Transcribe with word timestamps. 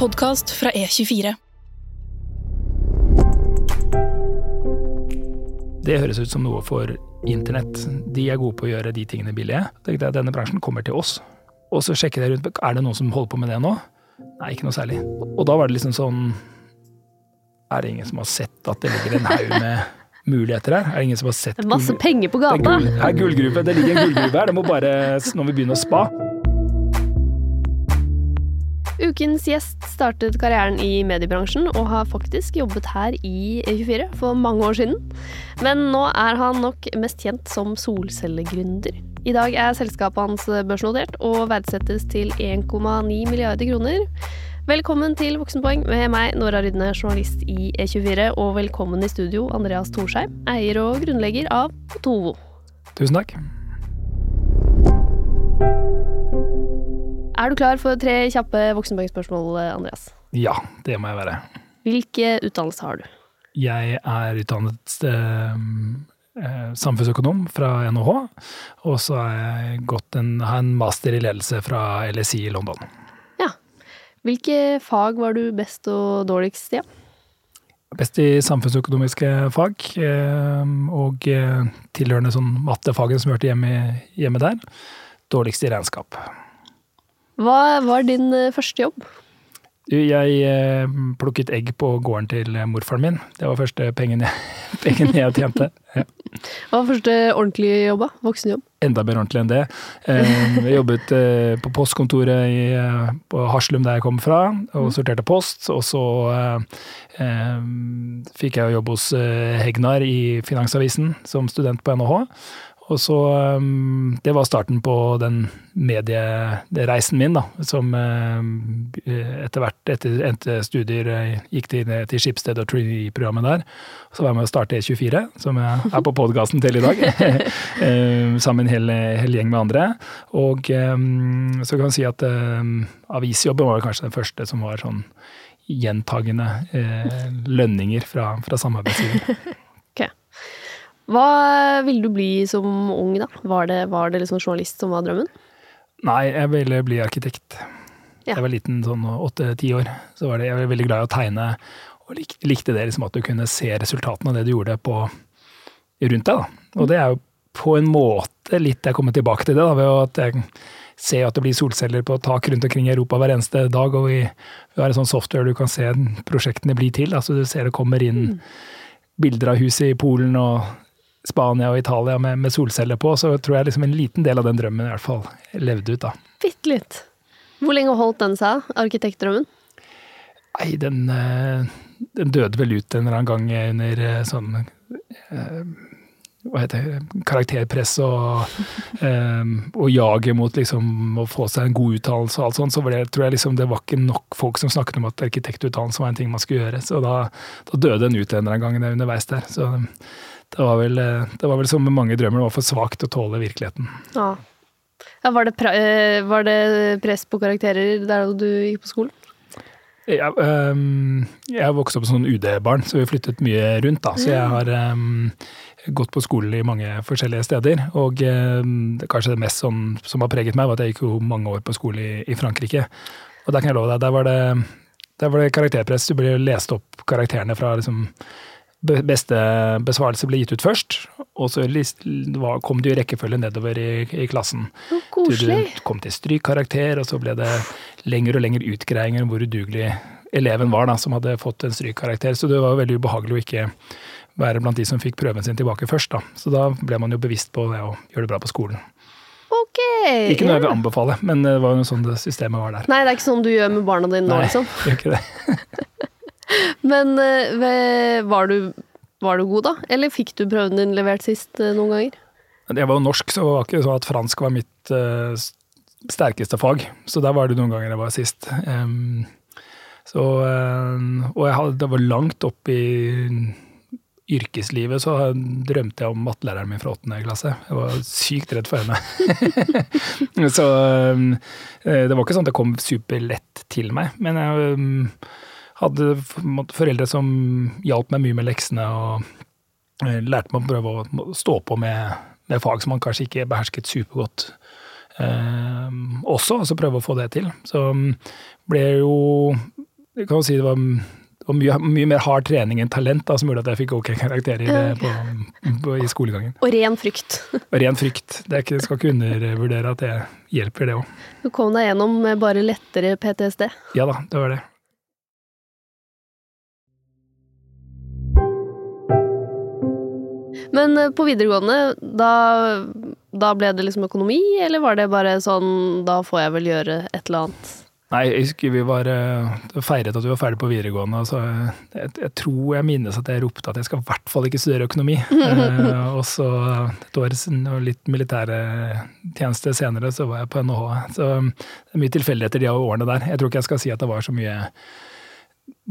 podkast 0.00 0.50
fra 0.56 0.70
E24. 0.70 1.34
Det 5.84 5.98
høres 6.00 6.20
ut 6.22 6.30
som 6.30 6.46
noe 6.46 6.62
for 6.64 6.88
internett. 7.28 7.82
De 8.08 8.24
er 8.32 8.40
gode 8.40 8.56
på 8.56 8.64
å 8.64 8.70
gjøre 8.70 8.94
de 8.96 9.04
tingene 9.04 9.34
billige. 9.36 9.66
tenkte 9.84 10.08
jeg 10.08 10.16
Denne 10.16 10.32
bransjen 10.32 10.62
kommer 10.64 10.86
til 10.86 10.96
oss. 10.96 11.18
Og 11.68 11.84
så 11.84 11.92
sjekker 11.92 12.24
jeg 12.24 12.32
rundt. 12.32 12.48
Er 12.48 12.78
det 12.78 12.84
noen 12.86 12.96
som 12.96 13.12
holder 13.12 13.28
på 13.34 13.42
med 13.42 13.52
det 13.52 13.60
nå? 13.60 13.74
Nei, 14.40 14.54
ikke 14.54 14.70
noe 14.70 14.78
særlig. 14.78 15.02
Og 15.36 15.44
da 15.44 15.58
var 15.60 15.68
det 15.68 15.76
liksom 15.76 15.92
sånn 15.92 16.32
Er 17.70 17.84
det 17.84 17.92
ingen 17.92 18.08
som 18.08 18.24
har 18.24 18.28
sett 18.28 18.72
at 18.72 18.80
det 18.80 18.94
ligger 18.94 19.18
en 19.20 19.28
haug 19.28 19.52
med 19.52 20.32
muligheter 20.32 20.78
her? 20.78 20.90
Er 20.94 20.96
det 20.96 21.10
ingen 21.10 21.20
som 21.20 21.28
har 21.28 21.36
sett 21.42 21.60
Det 21.60 21.68
er 21.68 21.74
masse 21.76 22.00
penger 22.00 22.32
på 22.32 22.40
gata! 22.40 22.80
det 22.88 22.96
er 22.96 23.20
gullgruve. 23.20 23.68
Det 23.68 23.76
ligger 23.76 23.92
en 23.98 24.04
gullgruve 24.06 24.32
her. 24.32 24.48
Det 24.48 24.56
må 24.56 24.64
bare 24.64 24.94
Nå 25.36 25.44
må 25.44 25.52
vi 25.52 25.60
begynne 25.60 25.76
å 25.76 25.84
spa. 25.84 26.06
Ukens 29.00 29.46
gjest 29.48 29.80
startet 29.88 30.36
karrieren 30.40 30.76
i 30.84 31.00
mediebransjen 31.08 31.70
og 31.70 31.86
har 31.88 32.08
faktisk 32.10 32.58
jobbet 32.60 32.84
her 32.92 33.14
i 33.24 33.62
E24 33.64 34.10
for 34.20 34.36
mange 34.36 34.66
år 34.66 34.76
siden. 34.76 34.98
Men 35.64 35.86
nå 35.94 36.02
er 36.10 36.36
han 36.36 36.60
nok 36.60 36.90
mest 37.00 37.22
kjent 37.24 37.48
som 37.48 37.72
solcellegründer. 37.80 38.98
I 39.24 39.32
dag 39.36 39.56
er 39.56 39.76
selskapet 39.76 40.20
hans 40.20 40.44
børsnotert 40.68 41.16
og 41.20 41.48
verdsettes 41.48 42.04
til 42.12 42.32
1,9 42.36 43.08
milliarder 43.30 43.72
kroner. 43.72 44.04
Velkommen 44.68 45.16
til 45.16 45.38
Voksenpoeng 45.40 45.86
med 45.88 46.10
meg, 46.12 46.36
Nora 46.36 46.60
Rydne, 46.60 46.92
journalist 46.92 47.40
i 47.48 47.72
E24, 47.80 48.34
og 48.36 48.52
velkommen 48.60 49.02
i 49.02 49.08
studio, 49.08 49.48
Andreas 49.56 49.90
Thorsheim, 49.96 50.36
eier 50.52 50.78
og 50.82 51.00
grunnlegger 51.06 51.48
av 51.52 51.72
Otovo. 51.96 52.36
Tusen 53.00 53.16
takk. 53.16 53.34
Er 57.40 57.48
du 57.48 57.56
klar 57.56 57.78
for 57.80 57.96
tre 57.96 58.26
kjappe 58.28 58.60
voksenpoengspørsmål, 58.76 59.54
Andreas? 59.62 60.10
Ja, 60.36 60.52
det 60.84 60.98
må 61.00 61.08
jeg 61.08 61.16
være. 61.22 61.36
Hvilke 61.88 62.32
utdannelse 62.44 62.84
har 62.84 62.98
du? 63.00 63.06
Jeg 63.56 63.96
er 63.96 64.40
utdannet 64.42 64.96
eh, 65.08 65.54
eh, 66.36 66.66
samfunnsøkonom 66.76 67.46
fra 67.50 67.70
NHH, 67.90 68.10
og 68.84 68.98
så 69.00 69.16
har 69.16 69.38
jeg 69.38 69.86
gått 69.88 70.18
en, 70.20 70.34
en 70.44 70.68
master 70.76 71.16
i 71.16 71.22
ledelse 71.24 71.62
fra 71.64 71.80
LSI 72.12 72.42
i 72.50 72.52
London. 72.52 72.84
Ja. 73.40 73.48
Hvilke 74.28 74.76
fag 74.84 75.16
var 75.22 75.38
du 75.38 75.46
best 75.56 75.88
og 75.88 76.28
dårligst 76.28 76.76
i? 76.76 76.82
Ja? 76.82 76.84
Best 77.96 78.20
i 78.22 78.28
samfunnsøkonomiske 78.44 79.32
fag, 79.56 79.88
eh, 79.96 80.76
og 80.92 81.24
eh, 81.32 81.64
tilhørende 81.96 82.36
sånn 82.36 82.52
mattefagene 82.68 83.24
som 83.24 83.32
hørte 83.32 83.48
hjemme, 83.48 83.72
hjemme 84.20 84.44
der. 84.44 84.60
Dårligst 85.32 85.64
i 85.64 85.72
regnskap. 85.72 86.20
Hva 87.40 87.80
var 87.86 88.04
din 88.08 88.28
eh, 88.36 88.50
første 88.54 88.86
jobb? 88.86 89.06
Jeg 89.90 90.34
eh, 90.46 90.86
plukket 91.18 91.50
egg 91.50 91.72
på 91.80 91.96
gården 92.04 92.28
til 92.30 92.58
morfaren 92.70 93.02
min. 93.02 93.16
Det 93.40 93.48
var 93.48 93.58
første 93.58 93.88
pengen 93.98 94.22
jeg, 94.22 94.30
pengen 94.84 95.10
jeg 95.16 95.34
tjente. 95.40 95.70
Ja. 95.96 96.04
Hva 96.70 96.82
var 96.82 96.90
første 96.92 97.14
ordentlige 97.34 97.86
jobb? 97.88 98.04
Voksenjobb? 98.22 98.66
enda 98.80 99.02
mer 99.04 99.18
ordentlig 99.20 99.40
enn 99.42 99.50
det. 99.50 99.58
Eh, 100.08 100.30
Jeg 100.64 100.72
jobbet 100.78 101.10
eh, 101.12 101.58
på 101.60 101.68
postkontoret 101.76 102.46
i, 102.48 102.60
eh, 102.72 103.10
på 103.28 103.42
Haslum 103.52 103.84
der 103.84 103.98
jeg 103.98 104.04
kom 104.06 104.16
fra, 104.22 104.38
og 104.78 104.88
sorterte 104.96 105.24
post. 105.26 105.66
Og 105.74 105.82
så 105.84 106.00
eh, 106.32 106.78
eh, 107.20 107.60
fikk 108.40 108.56
jeg 108.56 108.72
jobb 108.78 108.88
hos 108.94 109.10
eh, 109.16 109.60
Hegnar 109.60 110.00
i 110.06 110.40
Finansavisen 110.48 111.12
som 111.28 111.50
student 111.52 111.82
på 111.84 111.92
NHH. 111.98 112.22
Og 112.90 112.98
så 112.98 113.16
eh, 113.30 113.66
Det 114.24 114.34
var 114.34 114.48
starten 114.48 114.80
på 114.82 114.94
den 115.22 115.44
mediereisen 115.72 117.18
min, 117.20 117.36
da. 117.36 117.44
Som 117.66 117.94
eh, 117.94 118.40
etter 119.46 119.62
hvert, 119.62 119.78
etter 119.94 120.24
endte 120.26 120.58
studier, 120.66 121.08
eh, 121.14 121.36
gikk 121.54 121.70
til, 121.70 121.92
til 122.10 122.22
Skipsted 122.22 122.58
og 122.58 122.68
Trainee-programmet 122.70 123.46
der. 123.46 123.64
Så 124.10 124.24
var 124.24 124.32
jeg 124.32 124.40
med 124.40 124.48
å 124.48 124.50
starte 124.50 124.80
E24, 124.80 125.22
som 125.40 125.60
jeg 125.62 125.86
er 125.94 126.06
på 126.06 126.14
podkasten 126.18 126.62
til 126.62 126.80
i 126.80 126.84
dag. 126.84 127.04
Eh, 127.80 128.36
sammen 128.42 128.66
med 128.66 128.68
en 128.68 128.72
hel, 128.74 128.90
hel 129.22 129.36
gjeng 129.38 129.48
med 129.48 129.60
andre. 129.60 129.84
Og 130.36 130.68
eh, 130.74 130.96
så 131.64 131.76
kan 131.78 131.86
man 131.86 131.94
si 131.94 132.04
at 132.04 132.24
eh, 132.26 132.72
avisjobben 133.16 133.70
var 133.70 133.84
kanskje 133.84 134.08
den 134.08 134.14
første 134.16 134.46
som 134.48 134.66
var 134.66 134.82
sånn 134.82 135.04
gjentagende 135.70 136.48
eh, 136.76 137.30
lønninger 137.46 138.04
fra, 138.06 138.34
fra 138.44 138.58
samarbeidsgiver. 138.60 139.56
Hva 141.10 141.82
ville 141.86 142.04
du 142.04 142.10
bli 142.14 142.46
som 142.46 142.66
ung, 142.94 143.16
da? 143.18 143.26
Var 143.42 143.70
det, 143.70 143.78
var 143.90 144.12
det 144.12 144.22
liksom 144.22 144.38
journalist 144.38 144.82
som 144.82 144.92
var 144.94 145.06
drømmen? 145.06 145.28
Nei, 146.06 146.22
jeg 146.30 146.50
ville 146.52 146.82
bli 146.86 147.00
arkitekt. 147.02 147.58
Ja. 148.24 148.36
Jeg 148.36 148.44
var 148.44 148.52
liten, 148.52 148.82
sånn 148.86 149.06
åtte-ti 149.10 149.72
år. 149.76 149.88
Så 150.16 150.30
var 150.30 150.40
det, 150.40 150.50
jeg 150.50 150.58
var 150.60 150.70
veldig 150.70 150.86
glad 150.86 151.02
i 151.02 151.08
å 151.08 151.10
tegne, 151.10 151.48
og 152.06 152.14
lik, 152.18 152.36
likte 152.46 152.74
det 152.76 152.86
liksom 152.88 153.06
at 153.06 153.16
du 153.16 153.24
kunne 153.26 153.48
se 153.50 153.72
resultatene 153.78 154.32
av 154.32 154.38
det 154.38 154.46
du 154.46 154.54
gjorde 154.54 154.76
på, 154.82 155.02
rundt 156.10 156.30
deg. 156.30 156.44
Da. 156.44 156.68
Og 156.80 156.90
det 156.90 156.98
er 156.98 157.12
jo 157.12 157.20
på 157.58 157.74
en 157.78 157.88
måte 157.90 158.60
litt 158.60 158.86
jeg 158.86 158.96
kommer 158.96 159.14
tilbake 159.14 159.46
til 159.46 159.58
det, 159.58 159.64
da, 159.66 159.74
ved 159.78 159.90
at 159.90 160.20
jeg 160.22 160.44
ser 161.00 161.26
at 161.26 161.36
det 161.36 161.42
blir 161.44 161.56
solceller 161.56 162.04
på 162.06 162.18
tak 162.22 162.50
rundt 162.52 162.66
omkring 162.66 162.86
i 162.88 162.92
Europa 162.92 163.18
hver 163.20 163.34
eneste 163.34 163.64
dag, 163.72 163.94
og 163.96 164.06
vi, 164.10 164.20
vi 164.22 164.82
har 164.82 164.92
en 164.92 165.00
sånn 165.00 165.10
software 165.10 165.48
du 165.48 165.56
kan 165.56 165.70
se 165.70 165.88
prosjektene 166.28 166.76
bli 166.78 166.90
til. 166.94 167.16
Altså 167.16 167.34
du 167.36 167.42
ser 167.48 167.66
det 167.66 167.74
kommer 167.76 168.02
inn 168.04 168.38
bilder 169.20 169.54
av 169.54 169.60
hus 169.60 169.80
i 169.84 169.94
Polen 169.98 170.36
og 170.38 170.68
Spania 171.28 171.68
og 171.70 171.78
Italia 171.78 172.16
med, 172.18 172.38
med 172.40 172.52
solceller 172.54 172.96
på, 172.96 173.12
så 173.16 173.34
tror 173.38 173.58
jeg 173.58 173.70
liksom 173.70 173.84
en 173.84 173.96
liten 173.96 174.24
del 174.24 174.40
av 174.40 174.48
den 174.48 174.56
drømmen 174.60 174.86
i 174.86 174.92
hvert 174.94 175.04
fall 175.04 175.24
levde 175.60 175.96
ut, 175.96 176.04
da. 176.06 176.14
Bitte 176.40 176.72
litt. 176.72 177.02
Hvor 177.60 177.76
lenge 177.76 177.96
holdt 177.98 178.22
den 178.22 178.38
seg, 178.40 178.64
arkitektdrømmen? 178.80 179.44
Nei, 180.58 180.72
den, 180.80 181.04
eh, 181.12 181.68
den 182.18 182.32
døde 182.34 182.58
vel 182.58 182.78
ut 182.80 182.94
en 182.94 183.06
eller 183.06 183.20
annen 183.20 183.28
gang 183.28 183.70
under 183.70 184.04
eh, 184.08 184.22
sånn 184.26 184.56
eh, 184.56 185.62
hva 186.48 186.62
heter 186.62 186.86
det, 186.86 187.22
karakterpress 187.28 187.98
og, 188.00 188.54
og 189.82 189.90
jaget 189.92 190.36
mot 190.38 190.56
liksom 190.56 191.18
å 191.20 191.26
få 191.28 191.44
seg 191.52 191.68
en 191.68 191.76
god 191.76 191.98
utdannelse 191.98 192.40
og 192.40 192.46
alt 192.46 192.56
sånt, 192.56 192.72
så 192.72 192.80
var 192.84 192.96
det, 192.96 193.02
tror 193.12 193.26
jeg 193.26 193.34
liksom 193.36 193.58
det 193.58 193.68
var 193.68 193.82
ikke 193.84 194.00
nok 194.00 194.38
folk 194.38 194.60
som 194.62 194.72
snakket 194.72 195.02
om 195.02 195.10
at 195.10 195.26
arkitektutdannelse 195.28 196.00
var 196.00 196.14
en 196.14 196.16
ting 196.16 196.32
man 196.32 196.40
skulle 196.40 196.64
gjøre. 196.64 196.80
Så 196.86 197.02
da, 197.04 197.16
da 197.68 197.82
døde 197.84 198.06
den 198.06 198.16
ut 198.16 198.32
en 198.32 198.40
eller 198.40 198.56
annen 198.56 198.80
gang 198.80 198.94
underveis 198.94 199.28
der. 199.28 199.44
Så 199.52 199.68
det 200.56 200.62
var 200.66 200.80
vel, 200.80 200.98
eh, 200.98 201.34
det 201.40 201.46
var 201.46 201.60
vel 201.60 201.68
som 201.70 201.84
med 201.84 201.94
mange 201.94 202.16
drømmer, 202.18 202.40
det 202.40 202.48
var 202.48 202.56
for 202.56 202.66
svakt 202.66 203.06
å 203.06 203.10
tåle 203.10 203.38
virkeligheten. 203.42 203.86
Ja. 204.16 204.34
ja 205.22 205.32
var, 205.34 205.46
det 205.46 205.72
eh, 205.72 206.20
var 206.26 206.46
det 206.46 207.00
press 207.04 207.24
på 207.24 207.38
karakterer 207.42 208.02
der 208.06 208.34
du 208.34 208.48
gikk 208.48 208.84
på 208.84 208.94
skolen? 208.94 209.16
Jeg, 210.10 210.32
um, 210.42 211.26
jeg 211.46 211.74
vokste 211.76 212.00
opp 212.00 212.06
som 212.08 212.18
sånn 212.18 212.26
UD-barn, 212.26 212.82
så 212.82 212.98
vi 212.98 213.06
flyttet 213.06 213.42
mye 213.44 213.76
rundt. 213.84 214.02
da, 214.02 214.16
Så 214.18 214.32
jeg 214.32 214.48
har 214.52 214.70
um, 214.90 215.30
gått 215.94 216.10
på 216.10 216.22
skole 216.24 216.58
i 216.58 216.66
mange 216.66 216.96
forskjellige 217.06 217.46
steder. 217.46 217.84
Og 218.00 218.18
um, 218.26 218.72
det 218.98 219.06
kanskje 219.12 219.36
det 219.36 219.42
mest 219.44 219.62
sånn, 219.62 220.00
som 220.02 220.24
har 220.24 220.32
preget 220.32 220.58
meg, 220.58 220.66
var 220.66 220.80
at 220.80 220.82
jeg 220.82 220.96
gikk 220.96 221.04
jo 221.04 221.20
mange 221.22 221.52
år 221.52 221.62
på 221.62 221.76
skole 221.76 222.02
i, 222.02 222.12
i 222.26 222.38
Frankrike. 222.38 222.88
Og 223.46 223.54
der 223.54 223.62
kan 223.62 223.70
jeg 223.70 223.78
love 223.78 223.92
deg, 223.92 224.02
der 224.02 224.16
var 224.16 224.26
det, 224.26 224.38
der 225.20 225.30
var 225.30 225.44
det 225.44 225.54
karakterpress. 225.54 226.10
Du 226.10 226.18
ble 226.18 226.34
lest 226.42 226.74
opp 226.74 227.04
karakterene 227.06 227.54
fra 227.58 227.76
liksom 227.78 228.08
Beste 228.80 229.36
besvarelse 229.84 230.24
ble 230.30 230.38
gitt 230.40 230.54
ut 230.56 230.62
først, 230.64 230.96
og 231.36 231.50
så 231.52 231.66
kom 232.64 232.78
det 232.80 232.94
i 232.94 232.96
rekkefølge 233.02 233.36
nedover 233.42 233.76
i, 233.76 233.88
i 234.08 234.26
klassen. 234.30 234.70
Så 234.88 234.96
Du, 234.96 235.08
koselig. 235.12 235.58
du 235.76 235.82
kom 235.84 236.00
til 236.00 236.14
strykkarakter, 236.14 236.98
og 237.02 237.04
så 237.08 237.18
ble 237.20 237.34
det 237.36 237.50
lengre 238.08 238.38
og 238.40 238.44
lengre 238.46 238.64
utgreiinger 238.72 239.26
om 239.26 239.28
hvor 239.28 239.44
udugelig 239.44 239.90
eleven 240.32 240.72
var 240.72 240.88
da, 240.88 240.94
som 240.96 241.12
hadde 241.12 241.36
fått 241.42 241.66
en 241.68 241.76
strykkarakter. 241.76 242.32
Så 242.38 242.48
det 242.48 242.60
var 242.62 242.78
veldig 242.80 242.96
ubehagelig 243.02 243.36
å 243.36 243.42
ikke 243.44 243.66
være 244.40 244.62
blant 244.64 244.78
de 244.80 244.86
som 244.88 245.00
fikk 245.02 245.18
prøven 245.20 245.44
sin 245.44 245.58
tilbake 245.60 245.84
først. 245.90 246.14
Da. 246.16 246.22
Så 246.40 246.48
da 246.54 246.70
ble 246.80 246.98
man 247.02 247.12
jo 247.12 247.20
bevisst 247.20 247.52
på 247.52 247.66
det 247.74 247.82
å 247.84 247.92
gjøre 248.14 248.24
det 248.24 248.32
bra 248.32 248.40
på 248.40 248.48
skolen. 248.48 248.80
Ok! 249.50 249.80
Ikke 250.32 250.46
noe 250.46 250.56
jeg 250.56 250.64
vil 250.64 250.72
anbefale, 250.72 251.18
men 251.26 251.42
det 251.44 251.56
var 251.60 251.76
jo 251.76 251.84
sånn 251.84 252.06
det 252.06 252.16
systemet 252.22 252.62
var 252.62 252.78
der. 252.78 252.88
Nei, 252.88 253.02
det 253.04 253.12
er 253.12 253.18
ikke 253.18 253.26
sånn 253.28 253.42
du 253.44 253.50
gjør 253.52 253.74
med 253.76 253.84
barna 253.84 254.08
dine 254.08 254.24
nå, 254.24 254.38
Nei, 254.38 254.46
liksom. 254.46 254.64
gjør 254.86 254.96
ikke 254.96 255.18
det. 255.18 255.20
Men 256.90 257.14
eh, 257.18 258.22
var 258.26 258.50
du, 258.50 258.72
var 259.22 259.40
du 259.40 259.46
god, 259.48 259.68
da? 259.68 259.74
Eller 259.92 260.12
fikk 260.12 260.34
du 260.38 260.46
prøven 260.48 260.78
din 260.80 260.96
levert 260.96 261.24
sist 261.26 261.60
eh, 261.60 261.74
noen 261.76 261.94
ganger? 261.94 262.20
Jeg 262.70 262.86
var 262.86 263.00
jo 263.00 263.02
norsk, 263.02 263.32
så 263.34 263.42
det 263.42 263.50
var 263.50 263.66
ikke 263.66 263.82
sånn 263.82 263.98
at 263.98 264.06
fransk 264.06 264.42
var 264.44 264.52
mitt 264.54 264.92
uh, 264.94 265.34
sterkeste 266.06 266.58
fag. 266.60 266.84
Så 267.10 267.22
der 267.24 267.34
var 267.34 267.50
det 267.50 267.56
noen 267.58 267.72
ganger 267.72 267.90
jeg 267.90 267.98
var 267.98 268.12
sist. 268.14 268.46
Um, 268.62 269.24
så, 270.06 270.22
uh, 270.46 271.32
og 271.32 271.48
hadde, 271.50 271.80
det 271.82 271.88
var 271.90 272.04
langt 272.04 272.46
opp 272.46 272.70
i 272.70 272.84
yrkeslivet 274.30 275.02
så 275.02 275.16
drømte 275.34 276.04
jeg 276.04 276.14
om 276.14 276.20
mattelæreren 276.22 276.70
min 276.70 276.78
fra 276.78 276.92
åttende 276.94 277.18
klasse. 277.24 277.56
Jeg 277.66 277.74
var 277.80 277.96
sykt 278.06 278.54
redd 278.54 278.70
for 278.70 278.78
henne. 278.78 278.94
så 280.54 280.66
det 281.82 282.14
var 282.14 282.22
ikke 282.22 282.36
sånn 282.36 282.46
at 282.46 282.52
det 282.52 282.54
kom 282.60 282.76
superlett 282.78 283.64
til 283.74 283.90
meg. 283.96 284.14
Men 284.22 284.38
jeg 284.38 284.78
hadde 285.80 286.14
foreldre 286.76 287.06
som 287.08 287.28
hjalp 287.86 288.10
meg 288.12 288.24
mye 288.26 288.40
med 288.40 288.48
leksene 288.50 288.84
og 288.84 289.28
eh, 290.06 290.20
lærte 290.20 290.52
meg 290.54 290.64
å 290.64 290.68
prøve 290.68 290.94
å 290.96 291.36
stå 291.36 291.60
på 291.66 291.78
med, 291.80 292.18
med 292.52 292.62
fag 292.62 292.84
som 292.84 292.94
man 292.94 293.02
kanskje 293.02 293.28
ikke 293.28 293.48
behersket 293.50 293.88
supergodt. 293.88 294.50
Eh, 295.20 295.94
også, 296.24 296.60
altså 296.60 296.76
prøve 296.78 297.00
å 297.00 297.04
få 297.04 297.16
det 297.18 297.30
til. 297.36 297.48
Så 297.68 297.90
um, 297.94 298.10
ble 298.70 298.84
jo 299.00 299.14
Du 300.16 300.26
kan 300.26 300.40
jo 300.40 300.44
si 300.44 300.58
det 300.58 300.64
var, 300.66 300.76
det 300.76 301.48
var 301.48 301.56
mye, 301.56 301.76
mye, 301.80 302.08
mer 302.12 302.22
hard 302.26 302.48
trening 302.50 302.82
enn 302.82 302.90
talent 302.92 303.24
da, 303.28 303.38
som 303.40 303.48
gjorde 303.48 303.64
at 303.64 303.72
jeg 303.72 303.82
fikk 303.84 303.94
ok 303.96 304.10
karakterer 304.20 304.98
på, 305.00 305.12
på, 305.84 305.96
i 306.02 306.08
skolegangen. 306.10 306.52
Og 306.60 306.74
ren 306.74 306.98
frykt. 307.00 307.38
Og 307.62 307.78
ren 307.80 307.96
frykt. 307.96 308.42
Det 308.50 308.64
ikke, 308.66 308.82
skal 308.84 309.00
ikke 309.00 309.14
undervurdere 309.14 309.94
at 309.94 310.04
det 310.04 310.16
hjelper, 310.52 310.90
det 310.90 310.98
òg. 310.98 311.14
Du 311.46 311.48
kom 311.54 311.72
deg 311.78 311.88
gjennom 311.88 312.20
bare 312.42 312.66
lettere 312.66 313.14
PTSD? 313.22 313.70
Ja 313.96 314.08
da, 314.10 314.20
det 314.28 314.44
var 314.44 314.58
det. 314.58 314.60
Men 320.80 320.96
eh, 320.98 321.12
på 321.12 321.28
videregående, 321.28 321.78
da, 322.00 322.32
da 323.32 323.52
ble 323.58 323.74
det 323.76 323.86
liksom 323.86 324.08
økonomi, 324.08 324.40
eller 324.64 324.82
var 324.82 324.98
det 324.98 325.10
bare 325.12 325.38
sånn 325.44 326.02
da 326.08 326.20
får 326.26 326.46
jeg 326.46 326.56
vel 326.56 326.72
gjøre 326.74 326.98
et 327.12 327.22
eller 327.28 327.46
annet? 327.46 327.76
Nei, 328.10 328.24
jeg 328.26 328.42
husker 328.42 328.72
vi 328.74 328.80
var 328.82 329.06
eh, 329.06 329.50
feiret 329.86 330.16
at 330.18 330.24
vi 330.24 330.32
var 330.32 330.38
ferdig 330.40 330.58
på 330.58 330.70
videregående. 330.72 331.20
Så 331.28 331.38
jeg, 331.38 332.08
jeg, 332.08 332.30
tror 332.40 332.72
jeg 332.74 332.86
minnes 332.88 333.18
at 333.20 333.28
jeg 333.30 333.42
ropte 333.44 333.70
at 333.70 333.78
jeg 333.78 333.86
skal 333.86 334.00
i 334.02 334.06
hvert 334.08 334.32
fall 334.32 334.48
ikke 334.48 334.58
studere 334.58 334.88
økonomi. 334.88 335.14
eh, 335.46 336.08
og 336.16 336.24
så 336.26 336.48
et 336.90 337.20
år 337.22 337.36
og 337.70 337.86
litt 337.86 338.10
militærtjeneste 338.10 339.76
senere, 339.78 340.10
så 340.16 340.26
var 340.26 340.42
jeg 340.42 340.50
på 340.50 340.64
NHH. 340.66 340.98
Så 341.20 341.30
det 341.30 341.94
er 341.94 342.02
mye 342.02 342.16
tilfeldigheter 342.18 342.64
de 342.64 342.72
årene 342.72 343.06
der. 343.12 343.30
Jeg 343.30 343.38
tror 343.38 343.52
ikke 343.52 343.62
jeg 343.62 343.68
skal 343.68 343.82
si 343.84 343.94
at 343.94 344.02
det 344.02 344.10
var 344.10 344.26
så 344.26 344.34
mye 344.34 344.58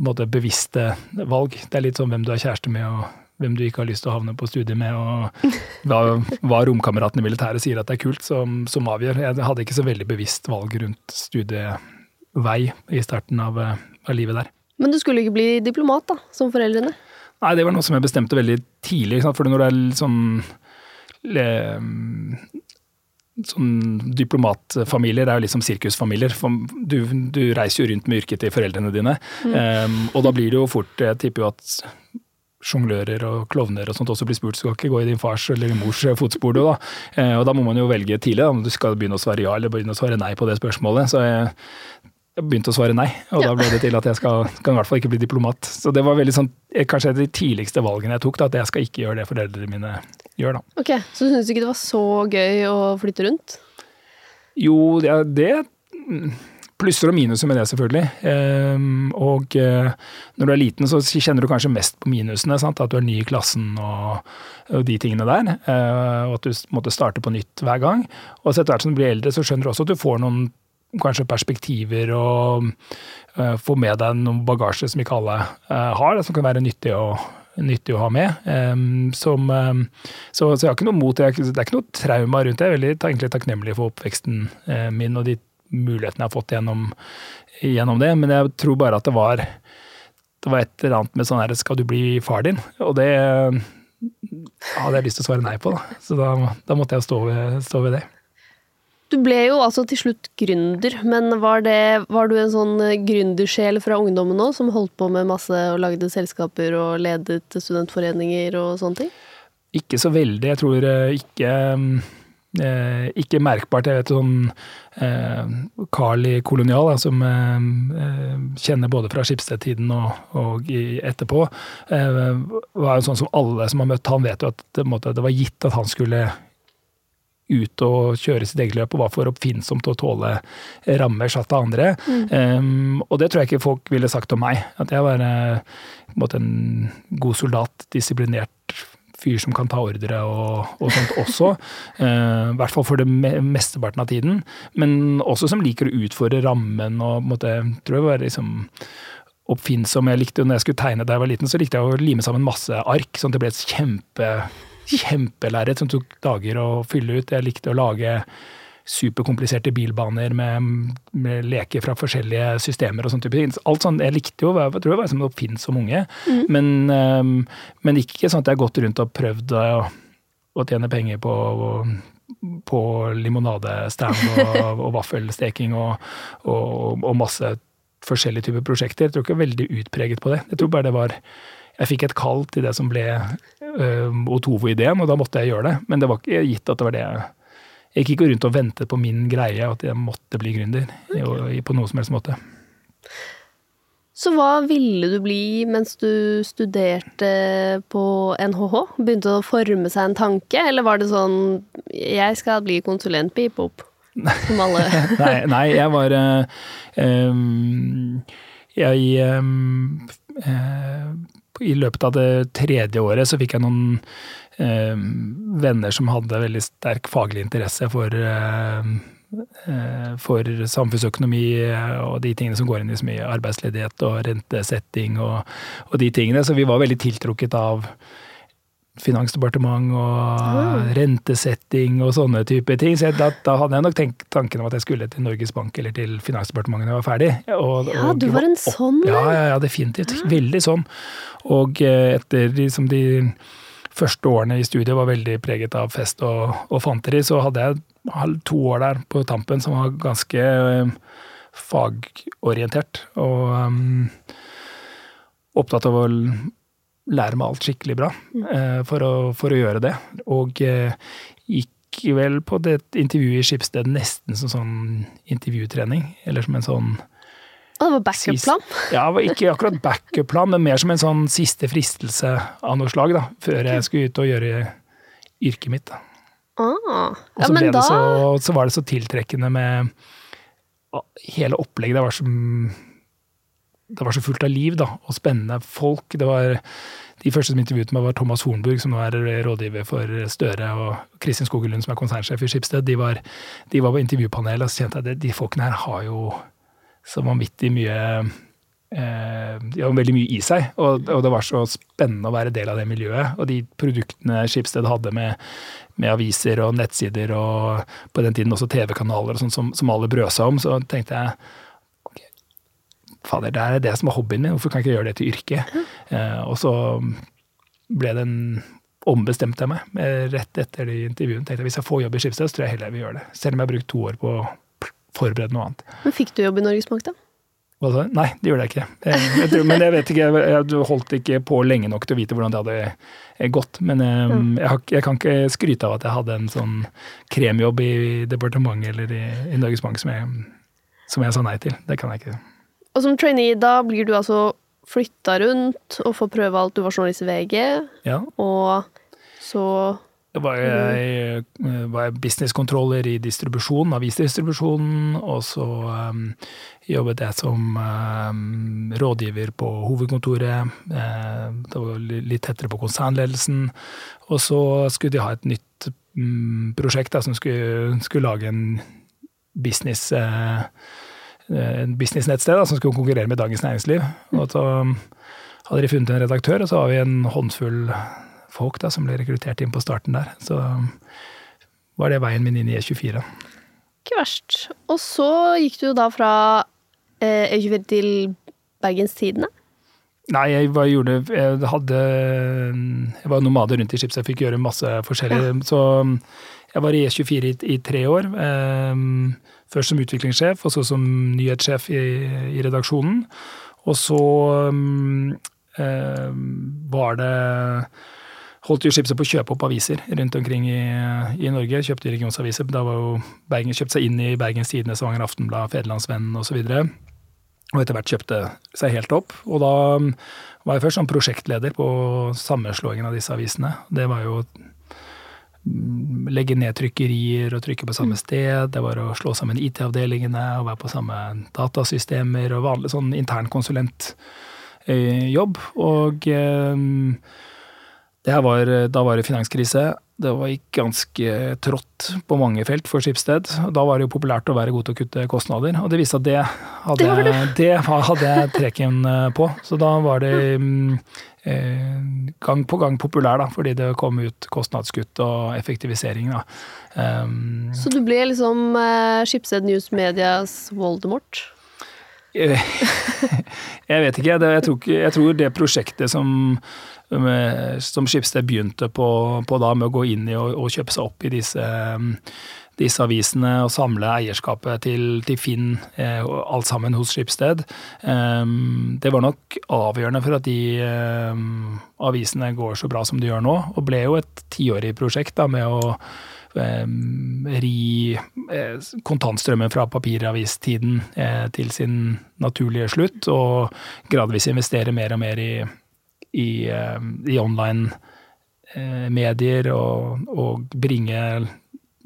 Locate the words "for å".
258.88-259.13, 259.38-259.60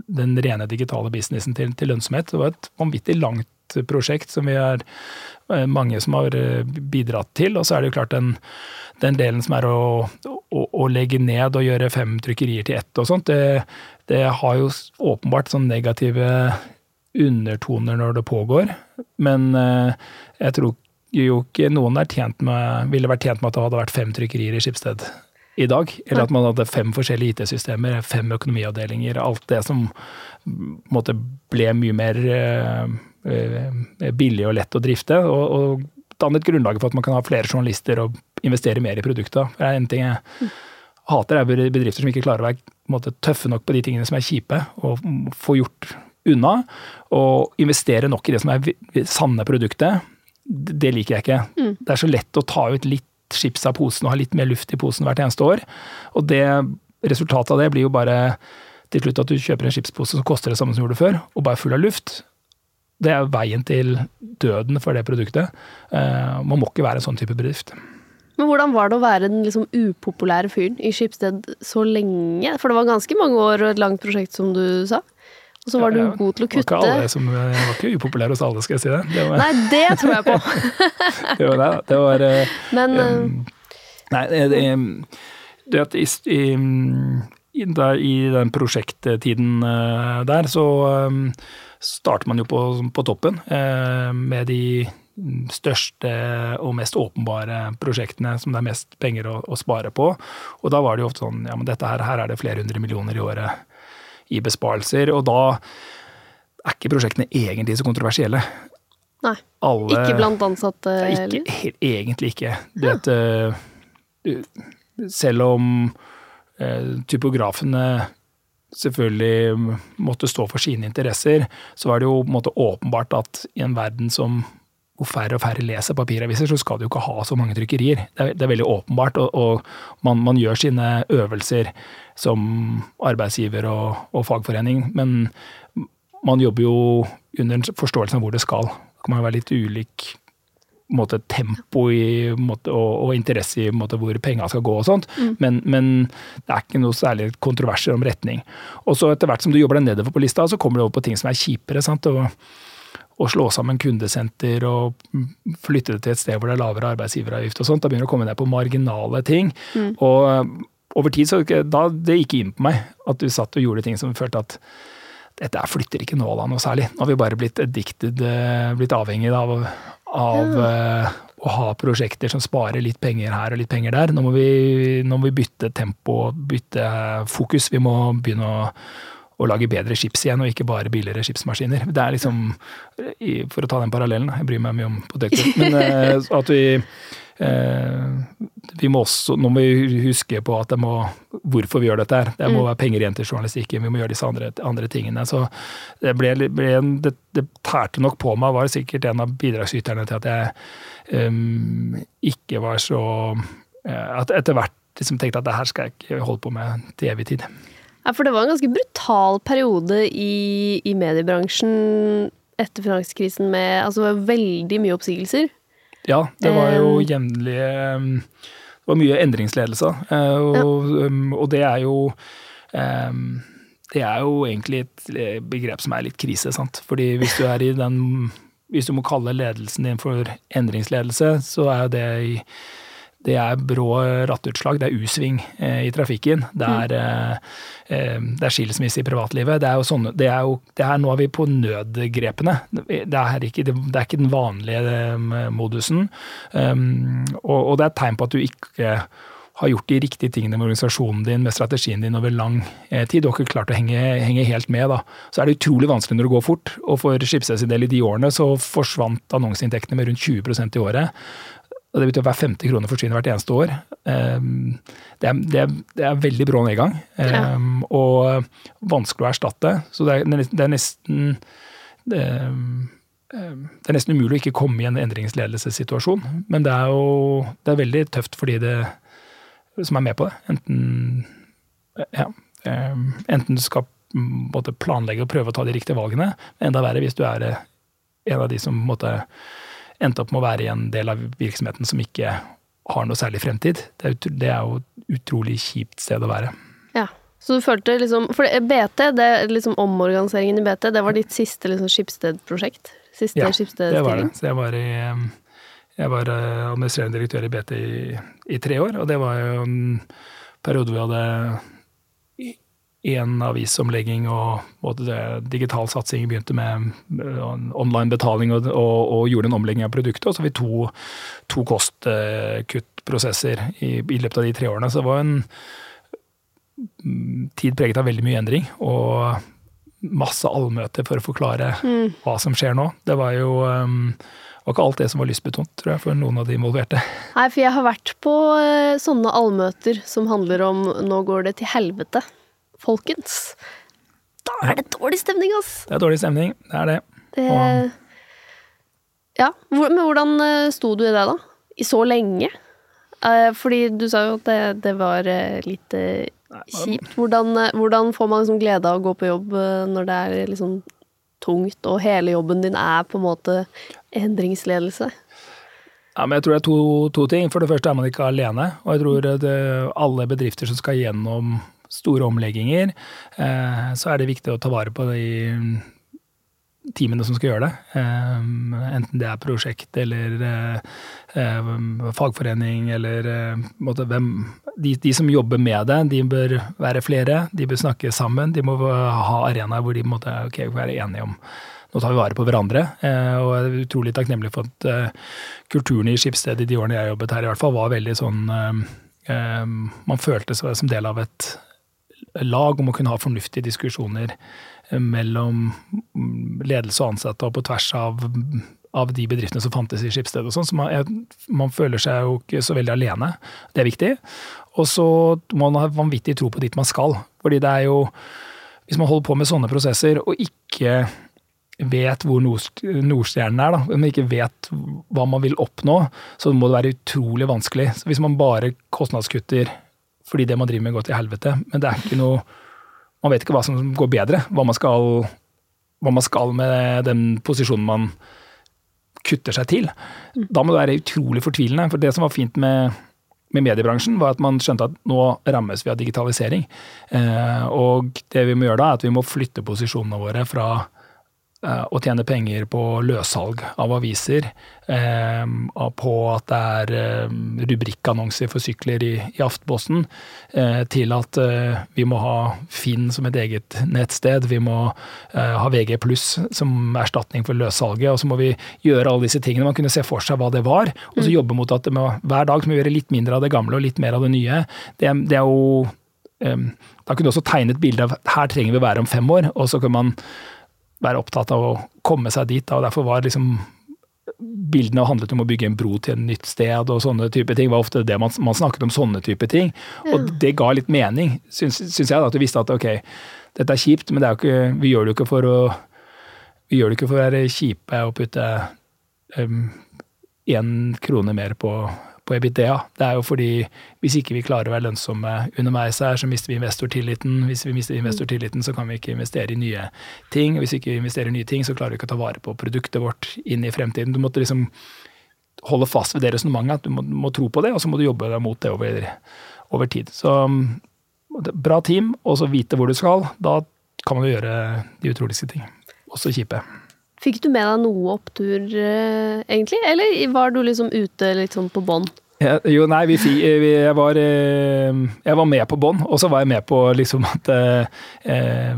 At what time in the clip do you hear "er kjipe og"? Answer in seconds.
44.17-45.03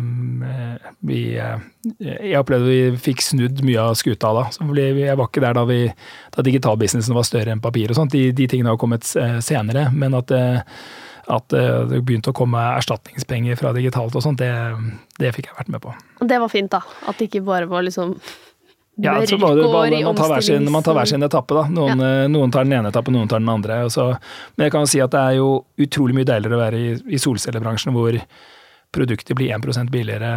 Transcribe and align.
vi 1.06 1.22
eh, 1.42 1.64
Jeg 2.02 2.42
opplevde 2.42 2.70
vi 2.70 3.00
fikk 3.02 3.24
snudd 3.26 3.64
mye 3.66 3.88
av 3.92 3.98
skuta 3.98 4.34
da. 4.36 4.46
Så 4.54 4.66
jeg 4.74 5.18
var 5.18 5.28
ikke 5.28 5.44
der 5.44 5.58
da, 5.58 5.66
da 6.36 6.46
digitalbusinessen 6.46 7.18
var 7.18 7.28
større 7.28 7.54
enn 7.54 7.64
papir 7.64 7.94
og 7.94 8.00
sånt. 8.00 8.14
De, 8.16 8.32
de 8.36 8.48
tingene 8.50 8.74
har 8.74 8.80
kommet 8.82 9.06
eh, 9.22 9.38
senere. 9.46 9.88
Men 9.94 10.18
at, 10.18 10.34
eh, 10.34 10.62
at 11.30 11.54
eh, 11.54 11.84
det 11.92 12.02
begynte 12.06 12.34
å 12.34 12.38
komme 12.38 12.62
erstatningspenger 12.80 13.60
fra 13.62 13.74
digitalt 13.78 14.18
og 14.18 14.26
sånt, 14.26 14.42
det, 14.42 14.50
det 15.22 15.34
fikk 15.38 15.52
jeg 15.52 15.60
vært 15.60 15.74
med 15.78 15.86
på. 15.86 15.94
Det 16.28 16.42
var 16.42 16.52
fint, 16.52 16.72
da. 16.72 16.82
At 17.06 17.20
det 17.20 17.30
ikke 17.30 17.44
bare 17.46 17.70
var 17.70 17.86
liksom 17.86 18.16
Ja, 19.02 19.18
så 19.28 19.38
bare, 19.38 19.64
bare, 19.68 20.04
man, 20.06 20.16
tar 20.16 20.30
hver 20.32 20.44
sin, 20.46 20.72
man 20.72 20.84
tar 20.84 20.96
hver 20.96 21.10
sin 21.10 21.24
etappe, 21.28 21.56
da. 21.58 21.66
Noen, 21.68 22.00
ja. 22.00 22.28
noen 22.32 22.52
tar 22.52 22.64
den 22.64 22.78
ene 22.78 22.92
etappen, 22.94 23.16
noen 23.18 23.28
tar 23.32 23.44
den 23.44 23.52
andre. 23.52 23.82
Og 23.88 23.92
så, 23.92 24.08
men 24.56 24.68
jeg 24.68 24.76
kan 24.76 24.86
jo 24.86 24.92
si 24.94 25.02
at 25.04 25.12
det 25.12 25.24
er 25.24 25.40
jo 25.42 25.50
utrolig 25.84 26.16
mye 26.16 26.30
deiligere 26.30 26.56
å 26.56 26.62
være 26.62 26.80
i, 26.80 26.94
i 27.18 27.20
solcellebransjen 27.20 27.96
hvor 27.96 28.16
produktet 28.96 29.36
blir 29.36 29.52
1 29.52 29.92
billigere 29.92 30.32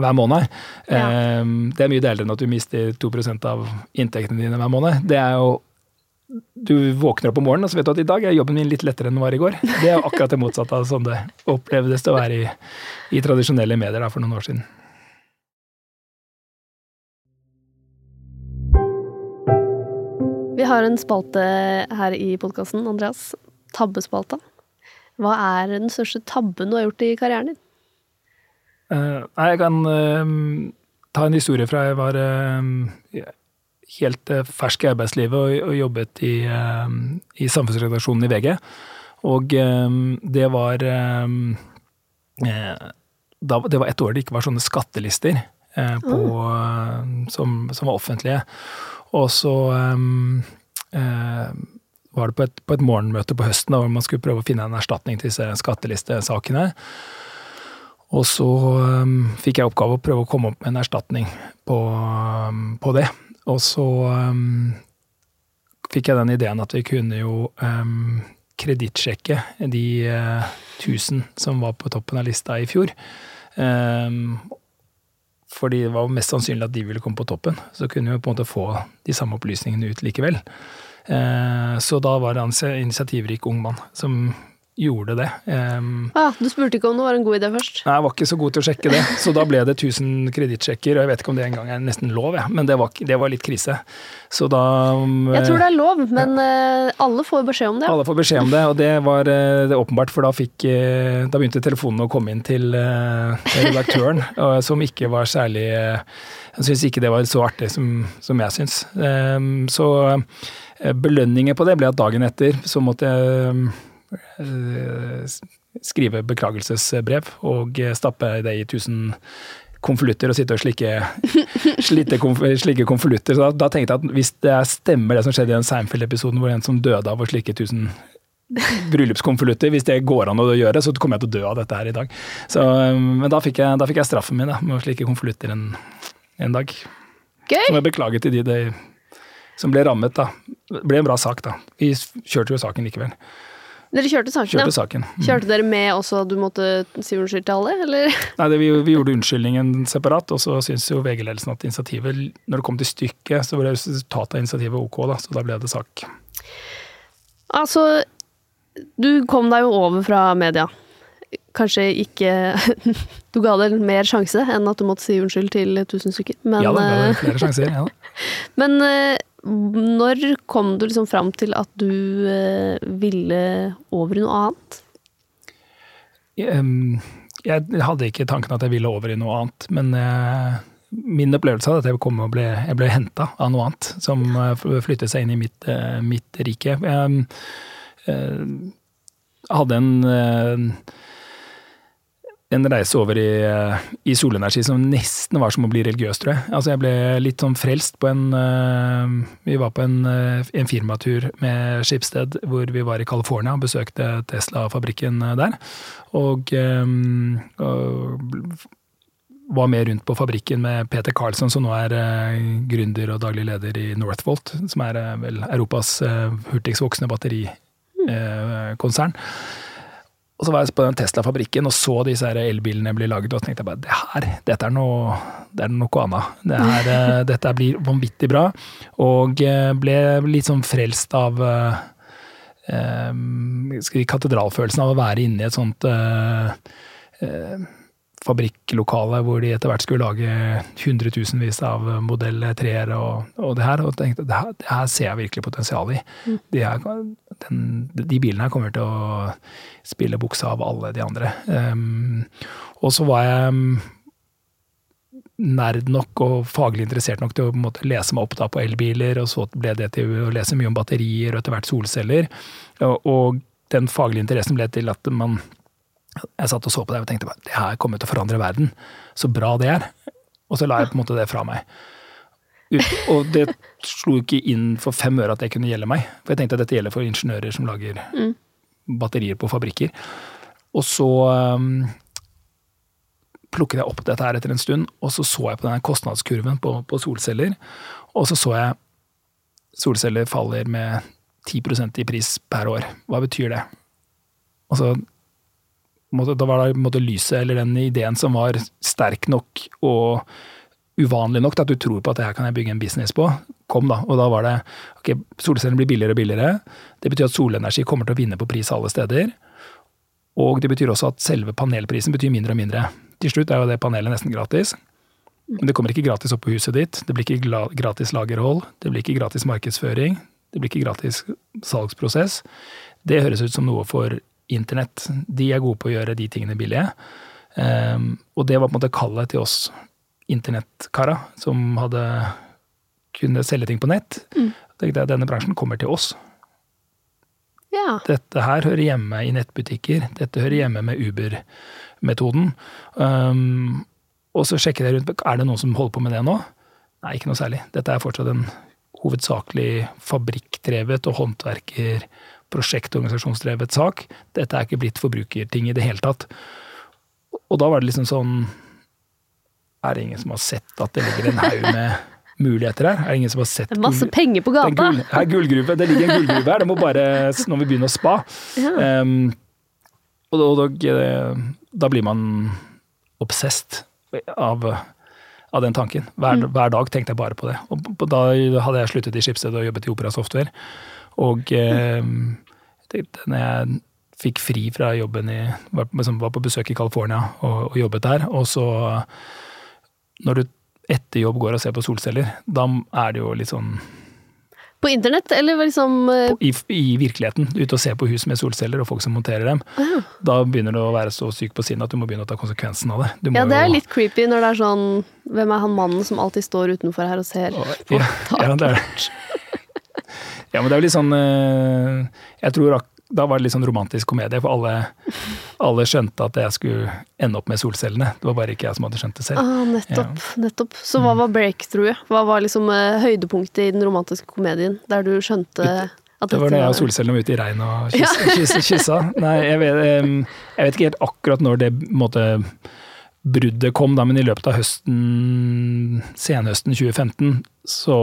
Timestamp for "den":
9.16-9.24, 25.72-25.88, 66.20-66.34, 125.56-125.66, 220.86-220.96, 247.46-247.62, 263.72-263.88, 297.60-297.76, 375.62-375.74, 423.74-423.82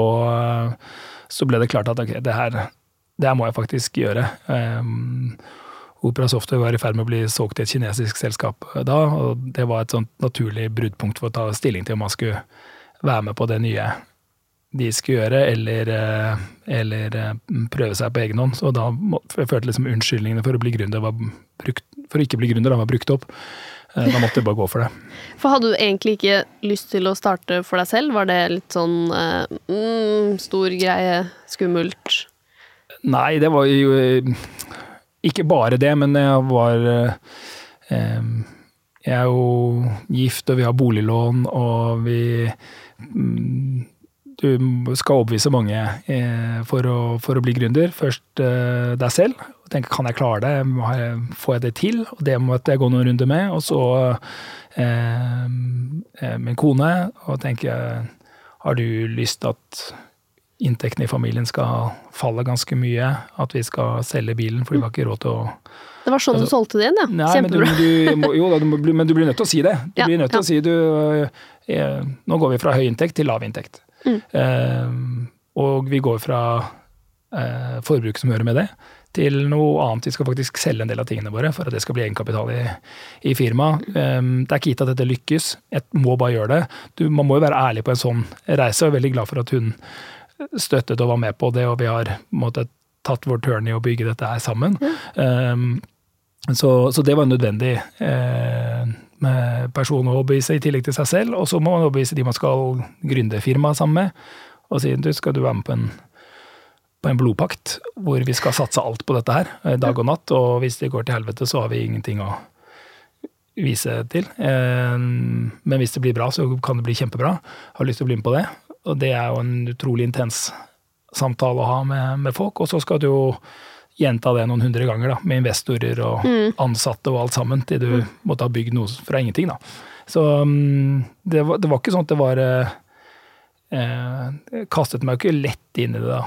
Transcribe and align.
så 1.29 1.47
ble 1.47 1.59
det 1.61 1.69
klart 1.71 1.89
at 1.91 1.99
ok, 1.99 2.17
det 2.23 2.35
her 2.35 2.59
det 3.17 3.31
må 3.33 3.47
jeg 3.47 3.57
faktisk 3.57 3.97
gjøre. 3.97 4.27
Um, 4.45 5.37
Opera 6.05 6.27
Software 6.29 6.61
var 6.61 6.75
i 6.75 6.81
ferd 6.81 6.97
med 6.97 7.07
å 7.07 7.09
bli 7.09 7.23
solgt 7.31 7.57
til 7.57 7.65
et 7.65 7.71
kinesisk 7.71 8.19
selskap 8.19 8.67
da, 8.85 8.97
og 9.09 9.47
det 9.55 9.65
var 9.65 9.83
et 9.83 9.95
sånt 9.95 10.11
naturlig 10.21 10.67
bruddpunkt 10.77 11.17
for 11.17 11.31
å 11.31 11.33
ta 11.33 11.47
stilling 11.57 11.87
til 11.87 11.97
om 11.97 12.05
man 12.05 12.13
skulle 12.13 12.43
være 13.01 13.25
med 13.25 13.37
på 13.39 13.47
det 13.49 13.57
nye 13.63 13.87
de 14.77 14.89
skulle 14.93 15.21
gjøre, 15.21 15.39
eller, 15.53 15.89
eh, 15.89 16.41
eller 16.79 17.15
eh, 17.15 17.33
prøve 17.73 17.95
seg 17.97 18.11
på 18.13 18.21
egen 18.25 18.41
hånd. 18.41 18.57
Så 18.59 18.71
da 18.75 18.89
følte 19.31 19.69
liksom 19.69 19.87
unnskyldningene 19.89 20.43
for 20.45 20.57
å 20.57 20.61
bli 20.61 20.73
gründer 20.75 21.01
var 21.01 21.15
brukt, 21.15 21.85
for 22.11 22.19
å 22.19 22.25
ikke 22.25 22.39
bli 22.41 22.51
gründer 22.51 22.75
var 22.75 22.89
brukt 22.89 23.13
opp. 23.13 23.25
Eh, 23.97 24.07
da 24.13 24.21
måtte 24.21 24.39
jeg 24.39 24.45
bare 24.45 24.59
gå 24.59 24.67
for 24.69 24.85
det. 24.85 24.89
For 25.41 25.53
hadde 25.53 25.73
du 25.73 25.77
egentlig 25.77 26.17
ikke 26.17 26.41
lyst 26.67 26.91
til 26.93 27.09
å 27.09 27.15
starte 27.17 27.61
for 27.65 27.81
deg 27.81 27.89
selv? 27.89 28.13
Var 28.17 28.29
det 28.29 28.39
litt 28.53 28.77
sånn 28.77 28.97
mm, 29.09 30.37
stor 30.41 30.73
greie, 30.77 31.23
skummelt? 31.49 32.19
Nei, 33.07 33.37
det 33.41 33.49
var 33.53 33.67
jo 33.69 33.97
eh, 33.97 34.45
ikke 35.27 35.47
bare 35.49 35.79
det, 35.81 35.93
men 35.99 36.15
jeg 36.17 36.45
var 36.49 36.87
eh, 36.93 37.11
Jeg 39.07 39.15
er 39.15 39.27
jo 39.29 39.85
gift, 40.11 40.49
og 40.51 40.59
vi 40.59 40.65
har 40.67 40.75
boliglån, 40.77 41.45
og 41.47 42.01
vi 42.05 42.21
mm, 42.45 43.85
Du 44.37 44.49
skal 44.93 45.21
overbevise 45.21 45.49
mange 45.49 45.77
eh, 46.05 46.57
for, 46.69 46.85
å, 46.85 46.97
for, 47.21 47.39
å, 47.39 47.41
bli 47.41 47.55
gründer. 47.57 47.89
Først 47.95 48.41
eh, 48.43 48.93
deg 48.99 49.13
selv. 49.13 49.47
tenke 49.73 49.89
kan 49.89 50.05
jeg 50.05 50.19
klare 50.19 50.43
det, 50.45 51.31
får 51.41 51.55
jeg 51.55 51.63
det 51.65 51.73
til? 51.79 52.03
Og 52.13 52.21
det 52.27 52.37
måtte 52.41 52.75
jeg 52.75 52.83
gå 52.83 52.91
noen 52.93 53.09
runder 53.09 53.29
med. 53.29 53.55
Og 53.55 53.63
så 53.65 53.81
eh, 54.77 55.47
min 56.37 56.59
kone, 56.59 56.91
og 57.25 57.41
tenke 57.41 57.73
har 58.67 58.77
du 58.77 58.85
lyst 59.09 59.41
til 59.41 59.55
at 59.55 59.81
inntektene 60.57 61.05
i 61.05 61.09
familien 61.09 61.45
skal 61.45 61.91
falle 62.13 62.45
ganske 62.45 62.77
mye. 62.77 63.09
At 63.41 63.57
vi 63.57 63.63
skal 63.65 64.03
selge 64.05 64.37
bilen, 64.37 64.65
for 64.65 64.77
vi 64.77 64.83
har 64.85 64.93
ikke 64.93 65.07
råd 65.09 65.23
til 65.25 65.33
å 65.33 65.41
Det 66.05 66.13
var 66.13 66.23
sånn 66.23 66.37
altså, 66.37 66.45
du 66.45 66.53
solgte 66.53 66.81
det 66.81 66.91
inn, 66.91 67.01
ja. 67.01 67.07
Nei, 67.23 67.31
Kjempebra. 67.33 67.73
Men 67.73 67.81
du, 67.81 68.21
du, 68.21 68.37
jo, 68.37 68.53
da, 68.53 68.61
du, 68.61 68.93
men 68.93 69.09
du 69.09 69.17
blir 69.17 69.29
nødt 69.29 69.41
til 69.41 69.47
å 69.47 69.49
si 69.49 69.65
det. 69.65 69.75
Du 69.93 69.99
ja, 70.03 70.09
blir 70.09 70.21
nødt 70.21 70.33
til 70.33 70.41
ja. 70.41 70.45
å 70.45 70.49
si 70.51 70.61
du 70.61 70.73
eh, 71.73 71.99
Nå 72.29 72.41
går 72.41 72.55
vi 72.55 72.61
fra 72.61 72.77
høy 72.77 72.85
inntekt 72.87 73.17
til 73.19 73.29
lav 73.29 73.45
inntekt. 73.45 73.81
Mm. 74.05 74.19
Eh, 74.41 74.91
og 75.57 75.89
vi 75.89 76.01
går 76.03 76.21
fra 76.21 76.41
eh, 77.33 77.77
forbruk 77.85 78.19
som 78.21 78.31
hører 78.33 78.47
med 78.47 78.59
det, 78.59 78.67
til 79.17 79.39
noe 79.49 79.81
annet. 79.87 80.09
Vi 80.09 80.13
skal 80.13 80.27
faktisk 80.29 80.59
selge 80.61 80.85
en 80.85 80.91
del 80.91 81.01
av 81.01 81.07
tingene 81.09 81.33
våre 81.33 81.49
for 81.55 81.65
at 81.65 81.73
det 81.73 81.81
skal 81.81 81.97
bli 81.97 82.05
egenkapital 82.05 82.51
i, 82.53 82.61
i 83.25 83.33
firmaet. 83.37 83.87
Um, 83.95 84.43
det 84.43 84.51
er 84.51 84.61
ikke 84.61 84.75
gitt 84.75 84.83
at 84.85 84.91
dette 84.91 85.07
lykkes. 85.07 85.49
Jeg 85.73 85.87
må 85.97 86.17
bare 86.19 86.35
gjøre 86.35 86.51
det. 86.53 86.61
Du, 86.99 87.07
man 87.09 87.25
må 87.29 87.39
jo 87.39 87.45
være 87.47 87.63
ærlig 87.71 87.85
på 87.87 87.95
en 87.95 88.03
sånn 88.03 88.23
reise, 88.45 88.83
og 88.83 88.91
er 88.91 88.97
veldig 88.99 89.13
glad 89.15 89.31
for 89.31 89.41
at 89.41 89.53
hun 89.55 89.73
støttet 90.61 91.01
og 91.01 91.15
var 91.15 91.21
med 91.23 91.37
på 91.41 91.49
det, 91.55 91.65
og 91.65 91.79
vi 91.81 91.89
har 91.89 92.17
måtte, 92.29 92.67
tatt 93.07 93.23
vår 93.29 93.39
turn 93.39 93.67
i 93.69 93.73
å 93.73 93.79
bygge 93.79 94.03
dette 94.09 94.27
her 94.27 94.41
sammen. 94.43 94.73
Um, 95.15 95.77
så, 96.51 96.91
så, 96.91 97.01
det 97.01 97.15
var 97.15 97.27
nødvendig 97.27 97.73
eh, 98.03 98.83
med 99.23 99.71
person 99.75 100.07
å 100.07 100.19
overbevise 100.19 100.57
i 100.57 100.61
tillegg 100.63 100.85
til 100.87 100.95
seg 100.97 101.09
selv. 101.09 101.37
Og 101.37 101.47
så 101.49 101.61
må 101.61 101.73
man 101.73 101.85
overbevise 101.87 102.17
de 102.17 102.25
man 102.27 102.35
skal 102.37 102.81
gründe 103.07 103.41
firmaet 103.43 103.79
sammen 103.79 104.01
med, 104.01 104.27
og 104.67 104.83
si 104.83 104.91
du 104.99 105.09
skal 105.15 105.35
du 105.35 105.41
være 105.45 105.59
med 105.59 105.67
på 105.67 105.75
en, 105.77 105.87
på 107.01 107.11
en 107.11 107.19
blodpakt 107.19 107.77
hvor 108.03 108.23
vi 108.27 108.35
skal 108.35 108.55
satse 108.55 108.83
alt 108.83 109.05
på 109.07 109.15
dette 109.15 109.33
her, 109.33 109.49
eh, 109.63 109.79
dag 109.79 109.97
og 109.97 110.09
natt. 110.09 110.33
Og 110.35 110.61
hvis 110.63 110.79
det 110.81 110.91
går 110.93 111.07
til 111.07 111.19
helvete, 111.19 111.47
så 111.47 111.63
har 111.63 111.73
vi 111.73 111.85
ingenting 111.85 112.21
å 112.23 112.33
vise 113.57 114.01
til. 114.11 114.27
Eh, 114.37 114.97
men 114.97 115.81
hvis 115.81 115.95
det 115.95 116.03
blir 116.03 116.17
bra, 116.17 116.29
så 116.31 116.45
kan 116.63 116.79
det 116.79 116.87
bli 116.87 116.97
kjempebra. 116.99 117.37
Har 117.79 117.87
lyst 117.87 118.03
til 118.03 118.07
å 118.07 118.11
bli 118.11 118.19
med 118.19 118.27
på 118.27 118.35
det. 118.35 118.45
Og 118.87 118.99
det 119.01 119.13
er 119.15 119.31
jo 119.31 119.41
en 119.43 119.55
utrolig 119.71 120.07
intens 120.07 120.47
samtale 121.15 121.63
å 121.63 121.71
ha 121.71 121.79
med, 121.87 122.27
med 122.27 122.35
folk. 122.35 122.61
Og 122.61 122.69
så 122.71 122.79
skal 122.83 123.01
du 123.01 123.09
jo 123.09 123.21
gjenta 123.97 124.33
det 124.37 124.45
noen 124.49 124.61
hundre 124.61 124.85
ganger, 124.85 125.15
da, 125.15 125.17
med 125.25 125.41
investorer 125.41 125.99
og 126.05 126.25
mm. 126.25 126.57
ansatte 126.61 127.11
og 127.13 127.23
alt 127.23 127.37
sammen, 127.37 127.63
til 127.67 127.81
du 127.81 127.89
mm. 127.95 128.09
måtte 128.29 128.45
ha 128.45 128.53
bygd 128.53 128.75
noe 128.77 128.89
fra 129.07 129.21
ingenting, 129.21 129.49
da. 129.49 129.57
Så 130.07 130.23
um, 130.41 131.03
det, 131.23 131.41
var, 131.43 131.57
det, 131.59 131.69
var, 131.71 131.81
ikke 131.81 131.93
sånn 131.95 132.05
at 132.05 132.11
det 132.13 132.15
var 132.15 132.39
eh, 132.39 132.75
eh, 133.75 134.61
Kastet 134.71 135.03
meg 135.03 135.17
jo 135.17 135.27
ikke 135.27 135.35
lett 135.35 135.81
inn 135.83 135.97
i 135.97 136.03
det, 136.03 136.07
da. 136.07 136.21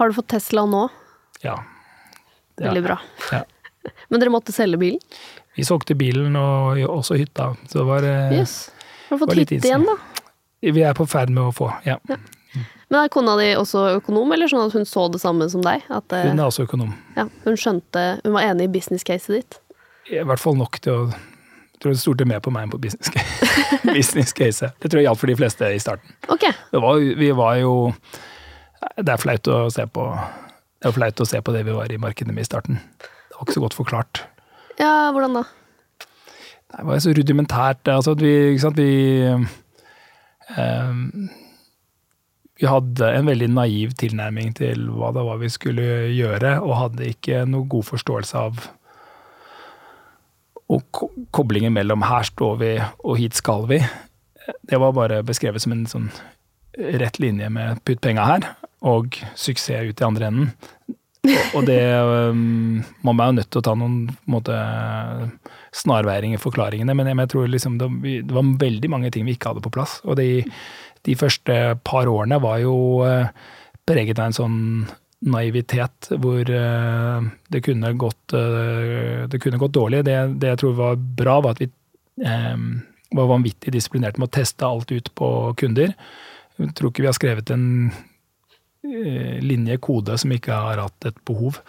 Har 0.00 0.08
du 0.08 0.16
fått 0.16 0.30
Tesla 0.32 0.64
nå? 0.70 0.86
Ja. 1.44 1.58
Veldig 2.60 2.84
bra. 2.86 2.96
Ja. 3.34 3.42
Men 4.08 4.22
dere 4.22 4.32
måtte 4.32 4.54
selge 4.56 4.80
bilen? 4.80 5.02
Vi 5.58 5.66
solgte 5.66 5.96
bilen 5.98 6.38
og 6.38 6.78
også 6.86 7.18
hytta. 7.20 7.50
Så 7.68 7.82
det 7.82 7.86
var 7.88 8.06
yes. 8.06 8.54
Har 9.10 9.18
du 9.18 9.24
fått 9.26 9.36
hytte 9.36 9.58
igjen, 9.58 9.84
da? 9.88 9.98
Vi 10.60 10.84
er 10.84 10.96
på 10.96 11.04
ferd 11.08 11.32
med 11.32 11.50
å 11.50 11.52
få, 11.56 11.68
ja. 11.84 11.98
ja. 12.08 12.16
Men 12.90 13.04
er 13.04 13.10
kona 13.12 13.36
di 13.38 13.52
også 13.54 13.84
økonom, 14.00 14.32
eller 14.34 14.50
sånn 14.50 14.64
at 14.66 14.74
hun 14.74 14.86
så 14.88 15.06
det 15.14 15.20
samme 15.22 15.46
som 15.52 15.62
deg? 15.62 15.84
At, 15.94 16.10
hun 16.10 16.40
er 16.40 16.46
også 16.48 16.66
økonom. 16.66 16.90
Ja, 17.16 17.28
Hun 17.44 17.58
skjønte, 17.58 18.06
hun 18.24 18.34
var 18.34 18.48
enig 18.48 18.66
i 18.66 18.72
business-caset 18.74 19.36
ditt? 19.36 19.60
I 20.10 20.24
hvert 20.26 20.42
fall 20.42 20.58
nok 20.58 20.80
til 20.82 20.96
å 20.96 21.02
jeg 21.10 21.84
tror 21.86 21.94
det 21.94 22.00
stolte 22.02 22.24
mer 22.28 22.42
på 22.44 22.50
meg 22.52 22.66
enn 22.66 22.72
på 22.74 22.80
business, 22.82 23.08
business 23.96 24.34
case. 24.36 24.68
Det 24.82 24.90
tror 24.90 25.00
jeg 25.00 25.06
gjaldt 25.06 25.20
for 25.22 25.30
de 25.30 25.36
fleste 25.38 25.70
i 25.72 25.78
starten. 25.80 26.10
Ok. 26.28 26.42
Var, 26.74 26.98
vi 27.16 27.30
var 27.38 27.54
jo 27.56 27.70
Det 28.98 29.14
er 29.14 29.22
flaut 29.22 29.48
å 29.48 29.62
se 29.72 29.86
på 29.88 30.04
det 30.80 30.90
er 30.90 30.92
flaut 30.96 31.22
å 31.24 31.28
se 31.28 31.40
på 31.44 31.54
det 31.54 31.62
vi 31.64 31.72
var 31.76 31.88
i 31.92 31.96
markedet 32.00 32.34
med 32.36 32.44
i 32.44 32.48
starten. 32.50 32.76
Det 33.00 33.38
var 33.38 33.46
ikke 33.46 33.56
så 33.56 33.64
godt 33.64 33.78
forklart. 33.78 34.20
Ja, 34.80 35.08
hvordan 35.12 35.38
da? 35.38 35.42
Det 36.76 36.84
var 36.88 37.00
så 37.00 37.16
rudimentært. 37.16 37.88
Altså 37.92 38.12
at 38.16 38.22
vi, 38.24 38.34
ikke 38.52 38.62
sant, 38.66 38.80
vi 38.80 39.40
Ehm, 40.58 41.28
vi 42.60 42.68
hadde 42.68 43.08
en 43.16 43.28
veldig 43.30 43.48
naiv 43.54 43.94
tilnærming 44.00 44.52
til 44.58 44.90
hva 44.92 45.14
det 45.16 45.24
var 45.24 45.40
vi 45.40 45.48
skulle 45.52 45.86
gjøre, 46.12 46.58
og 46.60 46.76
hadde 46.76 47.08
ikke 47.08 47.46
noe 47.48 47.68
god 47.70 47.88
forståelse 47.88 48.44
av 48.44 48.60
og 50.70 51.00
koblingen 51.34 51.72
mellom 51.74 52.02
'her 52.02 52.22
står 52.22 52.56
vi' 52.60 52.84
og 53.04 53.16
'hit 53.18 53.34
skal 53.34 53.66
vi'. 53.66 53.88
Det 54.68 54.78
var 54.78 54.92
bare 54.92 55.22
beskrevet 55.22 55.60
som 55.60 55.72
en 55.72 55.86
sånn 55.86 56.10
rett 56.78 57.18
linje 57.18 57.50
med 57.50 57.80
'putt 57.84 58.00
penga 58.00 58.24
her' 58.24 58.54
og 58.82 59.16
suksess 59.34 59.90
ut 59.90 60.00
i 60.00 60.04
andre 60.04 60.26
enden. 60.26 60.52
Og 61.54 61.66
det 61.66 61.80
Man 63.04 63.20
er 63.20 63.26
jo 63.26 63.32
nødt 63.32 63.50
til 63.50 63.60
å 63.60 63.64
ta 63.64 63.74
noen 63.74 64.16
måte, 64.26 64.54
snarveier 65.72 66.24
i 66.24 66.36
forklaringene, 66.36 66.94
men 66.94 67.06
jeg, 67.06 67.28
tror 67.28 67.48
liksom 67.48 67.78
det, 67.78 67.88
var 68.32 68.42
veldig 68.42 68.90
mange 68.90 69.10
ting 69.10 69.24
vi 69.24 69.36
ikke 69.36 69.52
hadde 69.52 69.62
på 69.62 69.70
plass. 69.70 70.00
Og 70.04 70.16
de, 70.16 70.44
de 71.06 71.16
første 71.18 71.56
par 71.86 72.10
årene 72.10 72.40
var 72.42 72.58
jo 72.62 72.74
uh, 73.04 73.30
preget 73.88 74.18
av 74.18 74.30
en 74.30 74.36
sånn 74.36 74.58
naivitet 75.30 76.10
hvor 76.20 76.40
uh, 76.48 77.28
det, 77.52 77.62
kunne 77.64 77.92
gått, 78.00 78.36
uh, 78.36 79.26
det 79.30 79.40
kunne 79.42 79.60
gått 79.60 79.76
dårlig. 79.76 80.04
Det, 80.08 80.16
det, 80.40 80.54
jeg 80.54 80.62
tror 80.64 80.78
var 80.78 81.00
bra, 81.20 81.40
var 81.44 81.56
at 81.56 81.64
vi 81.64 81.70
var 83.16 83.26
vanvittig 83.30 83.72
disiplinerte 83.74 84.20
med 84.20 84.28
å 84.28 84.36
teste 84.36 84.66
alt 84.66 84.92
ut 84.92 85.08
på 85.16 85.28
kunder. 85.58 85.94
Jeg 86.60 86.74
tror 86.76 86.92
ikke 86.92 87.02
vi 87.06 87.08
har 87.08 87.16
skrevet 87.16 87.52
en 87.54 87.66
Eh, 88.82 89.40
linje, 89.44 89.76
kode, 89.76 90.16
som 90.18 90.32
ikke 90.32 90.56
har 90.56 90.80
hatt 90.80 91.04
et 91.10 91.24
behov. 91.28 91.60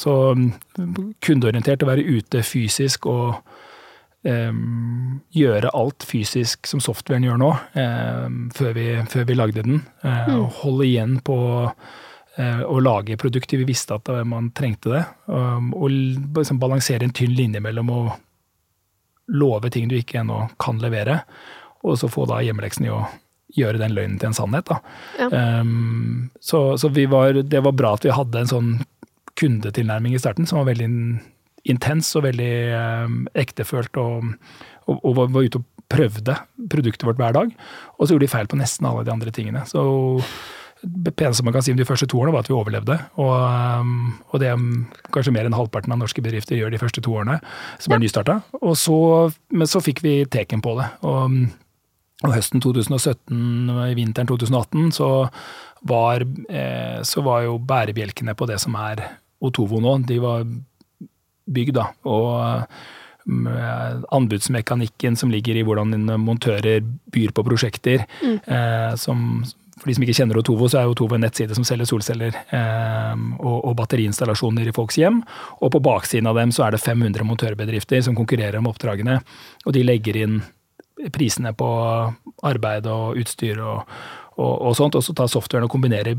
Så 0.00 0.12
kundeorientert, 1.20 1.82
å 1.84 1.88
være 1.90 2.04
ute 2.16 2.40
fysisk 2.44 3.04
og 3.10 3.42
um, 4.26 5.20
gjøre 5.34 5.72
alt 5.76 6.06
fysisk 6.08 6.66
som 6.66 6.82
softwaren 6.82 7.26
gjør 7.26 7.40
nå, 7.40 7.50
um, 7.74 8.40
før, 8.54 8.72
vi, 8.76 8.88
før, 9.10 9.28
vi, 9.28 9.36
lagde 9.38 9.64
den. 9.66 9.82
Uh, 10.04 10.30
mm. 10.30 10.42
Holde 10.62 10.88
igjen 10.88 11.14
på 11.24 11.38
uh, 11.68 12.62
å 12.66 12.80
lage 12.82 13.18
produkter. 13.20 13.60
Vi 13.60 13.68
visste 13.68 13.98
at 13.98 14.10
man 14.28 14.50
trengte 14.56 14.94
det. 14.94 15.04
Um, 15.26 15.72
og 15.76 15.92
liksom 16.38 16.60
balansere 16.62 17.06
en 17.06 17.14
tynn 17.14 17.36
linje 17.38 17.62
mellom 17.64 17.94
å 17.94 18.02
love 19.28 19.70
ting 19.70 19.90
du 19.90 19.98
ikke 19.98 20.22
ennå 20.22 20.46
kan 20.60 20.78
levere, 20.80 21.20
og 21.84 21.98
så 22.00 22.08
få 22.08 22.24
da 22.30 22.40
hjemmeleksen 22.40 22.86
i 22.86 22.92
å 22.94 23.02
gjøre 23.56 23.80
den 23.80 23.92
løgnen 23.96 24.16
til 24.20 24.30
en 24.30 24.36
sannhet. 24.36 24.70
Ja. 25.20 25.28
Så, 26.40 26.60
så 26.80 26.88
var, 26.88 27.36
det 27.36 27.60
var 27.64 27.76
bra 27.76 27.90
at 27.96 28.06
vi 28.06 28.12
hadde 28.12 28.40
en 28.40 28.48
sånn 28.48 28.70
kundetilnærming 29.38 30.16
i 30.16 30.20
starten 30.20 30.48
som 30.48 30.62
var 30.62 30.70
veldig 30.70 30.88
intens 31.68 32.10
og 32.18 32.26
veldig 32.28 32.52
eh, 32.76 33.16
ektefølt, 33.42 33.98
og, 34.00 34.30
og, 34.86 35.02
og 35.02 35.18
var, 35.18 35.42
ute 35.42 35.60
og 35.62 35.66
prøvde 35.88 36.36
produktet 36.70 37.08
vårt 37.08 37.20
hver 37.20 37.34
dag. 37.36 37.52
Og 37.96 38.06
så 38.06 38.14
gjorde 38.14 38.28
de 38.28 38.32
feil 38.32 38.50
på 38.50 38.60
nesten 38.60 38.88
alle 38.88 39.06
de 39.06 39.14
andre 39.14 39.32
tingene. 39.34 39.64
Så 39.68 39.82
det 40.82 41.14
peneste 41.18 41.42
man 41.42 41.54
kan 41.56 41.64
si 41.64 41.72
om 41.74 41.78
de 41.78 41.86
første 41.88 42.06
to 42.06 42.20
årene, 42.20 42.32
var 42.34 42.44
at 42.44 42.50
vi 42.50 42.54
overlevde. 42.54 42.98
Og, 43.18 43.32
um, 43.82 44.18
og 44.30 44.42
det 44.42 44.52
kanskje 45.14 45.32
mer 45.34 45.48
enn 45.48 45.56
halvparten 45.56 45.94
av 45.94 45.98
norske 45.98 46.22
bedrifter 46.22 46.60
gjør 46.60 46.70
de 46.74 46.80
første 46.82 47.02
to 47.02 47.16
årene, 47.18 47.40
som 47.82 47.94
er 47.96 48.02
nystarta. 48.04 48.38
Men 48.60 49.70
så 49.72 49.82
fikk 49.82 50.04
vi 50.04 50.20
teken 50.30 50.62
på 50.62 50.76
det. 50.78 50.92
Og 51.08 51.48
og 52.26 52.34
høsten 52.34 52.62
2017, 52.62 53.70
i 53.92 53.94
vinteren 53.94 54.26
2018, 54.26 54.88
så 54.96 55.08
var, 55.86 56.24
eh, 56.50 56.98
så 57.06 57.22
var 57.22 57.44
jo 57.46 57.60
bærebjelkene 57.62 58.34
på 58.34 58.48
det 58.50 58.58
som 58.58 58.74
er 58.74 59.04
Otovo 59.38 59.78
nå, 59.78 60.00
de 60.02 60.18
var 60.18 60.42
bygd, 61.54 61.76
da. 61.78 61.86
Og 62.08 62.34
eh, 63.28 63.94
anbudsmekanikken 64.16 65.16
som 65.16 65.32
ligger 65.32 65.58
i 65.58 65.64
hvordan 65.66 65.96
montører 66.22 66.82
byr 67.12 67.32
på 67.36 67.44
prosjekter. 67.46 68.04
Mm. 68.22 68.36
Eh, 68.44 68.92
som, 69.00 69.24
for 69.78 69.90
de 69.90 69.96
som 69.96 70.06
ikke 70.06 70.18
kjenner 70.20 70.40
Otovo, 70.40 70.68
så 70.70 70.82
er 70.82 70.92
Otovo 70.92 71.16
en 71.16 71.24
nettside 71.26 71.56
som 71.56 71.66
selger 71.66 71.88
solceller 71.90 72.36
eh, 72.36 73.24
og, 73.38 73.58
og, 73.58 73.72
batteriinstallasjoner 73.80 74.70
i 74.70 74.76
folks 74.76 75.00
hjem. 75.00 75.22
Og 75.62 75.72
på 75.74 75.82
baksiden 75.84 76.30
av 76.30 76.38
dem 76.40 76.54
så 76.54 76.66
er 76.66 76.76
det 76.76 76.84
500 76.84 77.26
montørbedrifter 77.28 78.04
som 78.06 78.16
konkurrerer 78.18 78.60
om 78.60 78.70
oppdragene. 78.70 79.20
Og 79.66 79.76
de 79.76 79.84
legger 79.86 80.22
inn 80.24 80.40
prisene 81.14 81.52
på 81.54 81.68
arbeid 82.48 82.88
og 82.90 83.18
utstyr 83.20 83.60
og, 83.62 83.98
og, 84.38 84.54
og 84.70 84.72
sånt, 84.78 84.98
og 84.98 85.04
så 85.04 85.14
tar 85.14 85.30
softwaren 85.30 85.68
og 85.68 85.74
kombinerer 85.74 86.18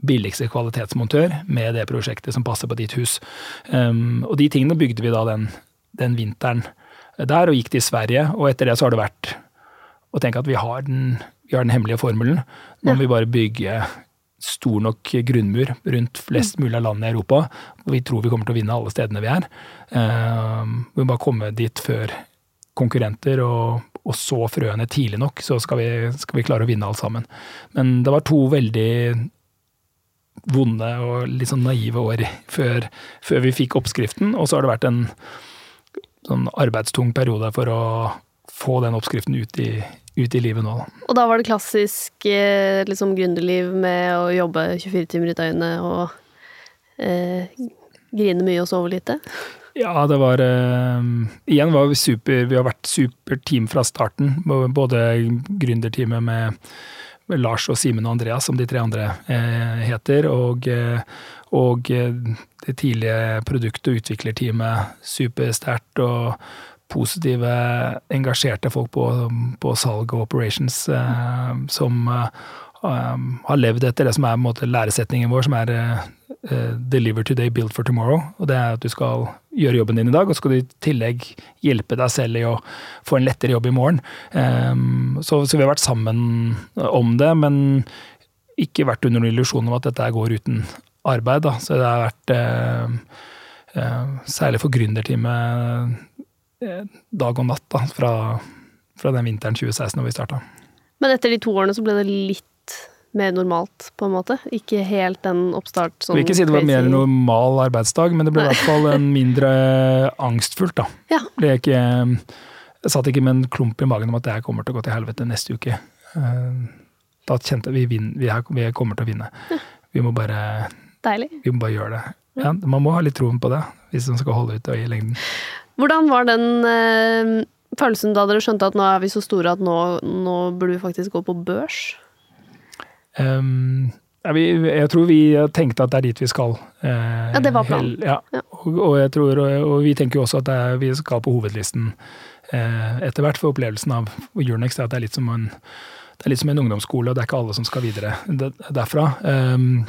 billigste 0.00 0.48
kvalitetsmontør 0.52 1.42
med 1.52 1.76
det 1.76 1.86
prosjektet 1.90 2.34
som 2.34 2.44
passer 2.46 2.70
på 2.70 2.78
ditt 2.78 2.94
hus. 2.96 3.18
Um, 3.68 4.22
og 4.28 4.38
de 4.40 4.48
tingene 4.52 4.78
bygde 4.78 5.04
vi 5.04 5.12
da 5.12 5.24
den, 5.28 5.48
den, 5.98 6.16
vinteren 6.18 6.64
der, 7.18 7.50
og 7.50 7.58
gikk 7.58 7.72
til 7.74 7.84
Sverige. 7.84 8.30
Og 8.38 8.48
etter 8.50 8.70
det 8.70 8.78
så 8.78 8.88
har 8.88 8.94
det 8.94 9.02
vært 9.02 9.34
å 10.12 10.22
tenke 10.22 10.42
at 10.42 10.48
vi 10.48 10.58
har 10.58 10.88
den, 10.88 11.20
vi 11.48 11.58
har 11.58 11.66
den 11.66 11.74
hemmelige 11.74 12.00
formelen. 12.00 12.42
Nå 12.82 12.94
må 12.94 13.04
vi 13.04 13.12
bare 13.12 13.30
bygge 13.30 13.82
stor 14.42 14.80
nok 14.82 15.12
grunnmur 15.28 15.70
rundt 15.94 16.18
flest 16.18 16.58
mulig 16.58 16.74
av 16.74 16.88
landene 16.88 17.12
i 17.12 17.14
Europa. 17.14 17.44
og 17.84 17.94
Vi 17.94 18.02
tror 18.02 18.24
vi 18.24 18.32
kommer 18.32 18.48
til 18.48 18.56
å 18.56 18.58
vinne 18.58 18.74
alle 18.74 18.90
stedene 18.90 19.22
vi 19.22 19.30
er. 19.30 19.46
Um, 19.94 20.84
vi 20.96 21.04
må 21.04 21.12
bare 21.12 21.22
komme 21.22 21.52
dit 21.54 21.84
før 21.84 22.10
konkurrenter 22.78 23.44
og 23.44 23.92
og 24.02 24.16
så 24.18 24.46
frøene 24.50 24.88
tidlig 24.90 25.20
nok, 25.22 25.42
så 25.44 25.58
skal 25.62 25.78
vi, 25.78 25.88
skal 26.18 26.40
vi, 26.40 26.44
klare 26.46 26.66
å 26.66 26.70
vinne 26.70 26.88
alt 26.88 26.98
sammen. 26.98 27.26
Men 27.76 28.00
det 28.02 28.14
var 28.14 28.24
to 28.26 28.40
veldig 28.50 28.90
vonde 30.50 30.90
og 31.04 31.30
litt 31.30 31.52
sånn 31.52 31.64
naive 31.66 32.02
år 32.02 32.24
før, 32.50 32.88
før 33.24 33.42
vi 33.46 33.54
fikk 33.62 33.76
oppskriften, 33.78 34.34
og 34.34 34.48
så 34.48 34.58
har 34.58 34.66
det 34.66 34.72
vært 34.72 34.88
en 34.88 35.02
sånn 36.26 36.46
arbeidstung 36.58 37.12
periode 37.14 37.50
for 37.54 37.70
å 37.70 37.82
få 38.52 38.80
den 38.84 38.96
oppskriften 38.98 39.36
ut 39.38 39.58
i, 39.62 39.70
ut 40.18 40.34
i 40.34 40.42
livet 40.42 40.66
nå. 40.66 40.76
Og 41.08 41.16
da 41.18 41.26
var 41.30 41.40
det 41.40 41.48
klassisk 41.48 42.26
eh, 42.28 42.82
liksom 42.88 43.16
gründerliv 43.18 43.72
med 43.74 44.18
å 44.18 44.28
jobbe 44.34 44.66
24 44.82 45.08
timer 45.14 45.32
i 45.32 45.38
døgnet 45.38 45.82
og 45.86 46.12
eh, 47.02 47.50
grine 48.12 48.46
mye 48.46 48.62
og 48.62 48.70
sove 48.70 48.92
lite? 48.92 49.18
Ja, 49.78 50.04
det 50.04 50.18
var 50.20 50.36
uh, 50.36 51.04
Igjen 51.48 51.72
var 51.72 51.86
vi 51.88 51.96
super 51.96 52.42
Vi 52.44 52.56
har 52.58 52.66
vært 52.66 52.84
super 52.84 53.38
team 53.40 53.64
fra 53.72 53.80
starten. 53.88 54.34
Både 54.44 55.00
gründerteamet 55.48 56.20
med, 56.26 56.58
Lars 57.40 57.68
og 57.72 57.78
Simen 57.80 58.06
og 58.06 58.16
Andreas, 58.16 58.48
som 58.48 58.58
de 58.58 58.66
tre 58.68 58.80
andre 58.82 59.08
uh, 59.28 59.80
heter, 59.86 60.28
og, 60.30 60.68
uh, 60.68 61.00
og 61.52 61.88
det 61.88 62.76
tidlige 62.80 63.42
produkt- 63.48 63.88
og 63.88 64.00
utviklerteamet 64.00 64.94
supersterkt. 65.04 66.00
Og 66.00 66.34
positive, 66.92 67.48
engasjerte 68.12 68.68
folk 68.72 68.90
på, 68.92 69.04
på 69.60 69.70
salg 69.80 70.12
og 70.12 70.26
operations 70.26 70.74
som 71.72 72.10
har 72.12 73.56
levd 73.56 73.86
etter 73.88 74.04
det 74.04 74.12
som 74.12 74.26
er 74.28 74.36
måte, 74.36 74.68
læresetningen 74.68 75.32
vår, 75.32 75.46
som 75.46 75.56
er 75.56 75.72
'deliver 76.90 77.24
today, 77.24 77.48
build 77.48 77.72
for 77.72 77.82
tomorrow'. 77.82 78.34
Og 78.38 78.48
det 78.48 78.56
er 78.56 78.76
at 78.76 78.82
du 78.82 78.88
skal 78.88 79.28
gjøre 79.52 79.80
jobben 79.80 79.98
din 79.98 80.10
i 80.10 80.14
dag, 80.14 80.28
og 80.28 80.34
så 80.34 80.40
skal 80.40 80.54
du 80.54 80.58
i 80.60 80.80
tillegg 80.84 81.26
hjelpe 81.64 81.98
deg 81.98 82.12
selv 82.12 82.40
i 82.40 82.44
å 82.48 82.54
få 83.08 83.18
en 83.18 83.26
lettere 83.26 83.54
jobb 83.54 83.68
i 83.68 83.74
morgen. 83.74 84.00
Um, 84.32 85.18
så, 85.20 85.42
så, 85.44 85.58
vi 85.58 85.64
har 85.64 85.72
vært 85.72 85.84
sammen 85.84 86.22
om 86.76 87.16
det, 87.20 87.32
men 87.38 87.56
ikke 88.60 88.86
vært 88.88 89.04
under 89.08 89.22
noen 89.22 89.32
illusjon 89.32 89.68
om 89.68 89.76
at 89.76 89.88
dette 89.88 90.08
går 90.14 90.36
uten 90.38 90.62
arbeid. 91.08 91.44
Da. 91.44 91.56
Så 91.60 91.76
det 91.76 91.88
har 91.88 92.06
vært 92.06 92.34
uh, 92.36 92.96
uh, 93.76 94.16
Særlig 94.28 94.62
for 94.62 94.72
gründerteamet 94.72 95.98
dag 96.62 97.38
og 97.42 97.46
natt 97.48 97.64
da, 97.74 97.80
fra, 97.90 98.10
fra 98.94 99.10
den 99.16 99.26
vinteren 99.26 99.56
2016 99.58 99.98
da 99.98 100.04
vi 100.06 100.14
starta. 100.14 100.38
Men 101.02 101.16
etter 101.16 101.32
de 101.32 101.40
to 101.42 101.50
årene 101.56 101.74
så 101.74 101.82
ble 101.82 101.96
det 101.98 102.06
litt 102.06 102.46
mer 103.18 103.34
normalt, 103.36 103.90
på 104.00 104.08
en 104.08 104.14
måte? 104.14 104.38
Ikke 104.54 104.82
helt 104.86 105.20
den 105.26 105.50
oppstart 105.56 105.94
sånn 106.04 106.16
vil 106.16 106.24
ikke 106.24 106.36
si 106.38 106.46
det 106.48 106.54
var 106.54 106.66
mer 106.68 106.88
normal 106.88 107.60
arbeidsdag, 107.66 108.14
men 108.16 108.28
det 108.28 108.34
ble 108.34 108.46
i 108.46 108.50
hvert 108.52 108.64
fall 108.66 108.88
en 108.94 109.10
mindre 109.14 109.50
angstfullt, 110.22 110.76
da. 110.80 110.86
Ja. 111.12 111.20
Det 111.40 111.58
ikke, 111.60 111.82
jeg 112.82 112.94
satt 112.94 113.10
ikke 113.10 113.24
med 113.24 113.36
en 113.36 113.50
klump 113.52 113.84
i 113.84 113.88
magen 113.88 114.12
om 114.12 114.18
at 114.20 114.28
det 114.28 114.38
her 114.38 114.46
kommer 114.46 114.64
til 114.64 114.74
å 114.74 114.80
gå 114.80 114.86
til 114.86 114.96
helvete 114.96 115.28
neste 115.28 115.58
uke. 115.58 115.76
Eh, 116.16 116.62
da 117.28 117.38
kjente 117.38 117.72
vi, 117.74 117.86
vi, 117.90 118.00
vi 118.00 118.72
kommer 118.74 118.98
til 118.98 119.06
å 119.06 119.10
vinne. 119.12 119.30
Vi 119.92 120.02
må 120.04 120.14
bare. 120.16 120.68
Vi 121.04 121.52
må 121.52 121.58
bare 121.62 121.74
gjøre 121.74 121.96
det. 121.98 122.02
Ja, 122.40 122.54
man 122.56 122.80
må 122.80 122.94
ha 122.94 123.02
litt 123.04 123.18
troen 123.18 123.40
på 123.42 123.50
det, 123.52 123.60
hvis 123.92 124.08
man 124.08 124.20
skal 124.20 124.36
holde 124.38 124.56
ut 124.56 124.70
i 124.72 124.86
lengden. 124.88 125.18
Hvordan 125.80 126.08
var 126.08 126.24
den 126.28 126.64
øh, 126.64 127.32
følelsen 127.80 128.14
da 128.16 128.24
dere 128.28 128.40
skjønte 128.44 128.70
at 128.70 128.78
nå 128.78 128.86
er 128.86 129.02
vi 129.02 129.10
så 129.12 129.20
store 129.24 129.54
at 129.56 129.62
nå, 129.64 129.76
nå 130.00 130.36
burde 130.56 130.76
vi 130.76 130.82
faktisk 130.82 131.16
gå 131.16 131.22
på 131.26 131.36
børs? 131.44 131.92
Um, 133.18 133.92
jeg 134.22 134.90
tror 134.92 135.08
vi 135.08 135.34
tenkte 135.50 135.82
at 135.82 135.90
det 135.90 135.98
er 135.98 136.06
dit 136.06 136.20
vi 136.22 136.28
skal. 136.30 136.54
ja, 136.82 137.40
det 137.42 137.50
var 137.54 137.66
planen. 137.66 137.96
Ja. 137.98 138.20
Og, 138.62 138.76
og, 138.78 138.98
jeg 139.00 139.10
tror, 139.16 139.40
og, 139.40 139.80
vi 139.82 139.94
tenker 139.98 140.20
jo 140.20 140.22
også 140.22 140.38
at 140.44 140.50
er, 140.52 140.76
vi 140.78 140.92
skal 140.94 141.22
på 141.24 141.32
hovedlisten 141.34 141.90
eh, 142.52 143.02
etter 143.08 143.24
hvert, 143.24 143.40
for 143.40 143.52
opplevelsen 143.52 143.94
av 143.96 144.12
Urnex 144.38 144.78
er 144.78 144.86
at 144.86 144.94
det 144.94 145.00
er 145.00 145.04
litt 145.06 145.18
som 145.18 145.30
en, 145.32 145.48
det 146.18 146.26
er 146.26 146.34
litt 146.34 146.42
som 146.42 146.52
en 146.52 146.62
ungdomsskole, 146.62 147.10
og 147.10 147.16
det 147.16 147.24
er 147.24 147.30
ikke 147.30 147.40
alle 147.40 147.58
som 147.58 147.66
skal 147.66 147.84
videre 147.84 148.14
derfra. 148.70 149.08
Um, 149.26 149.84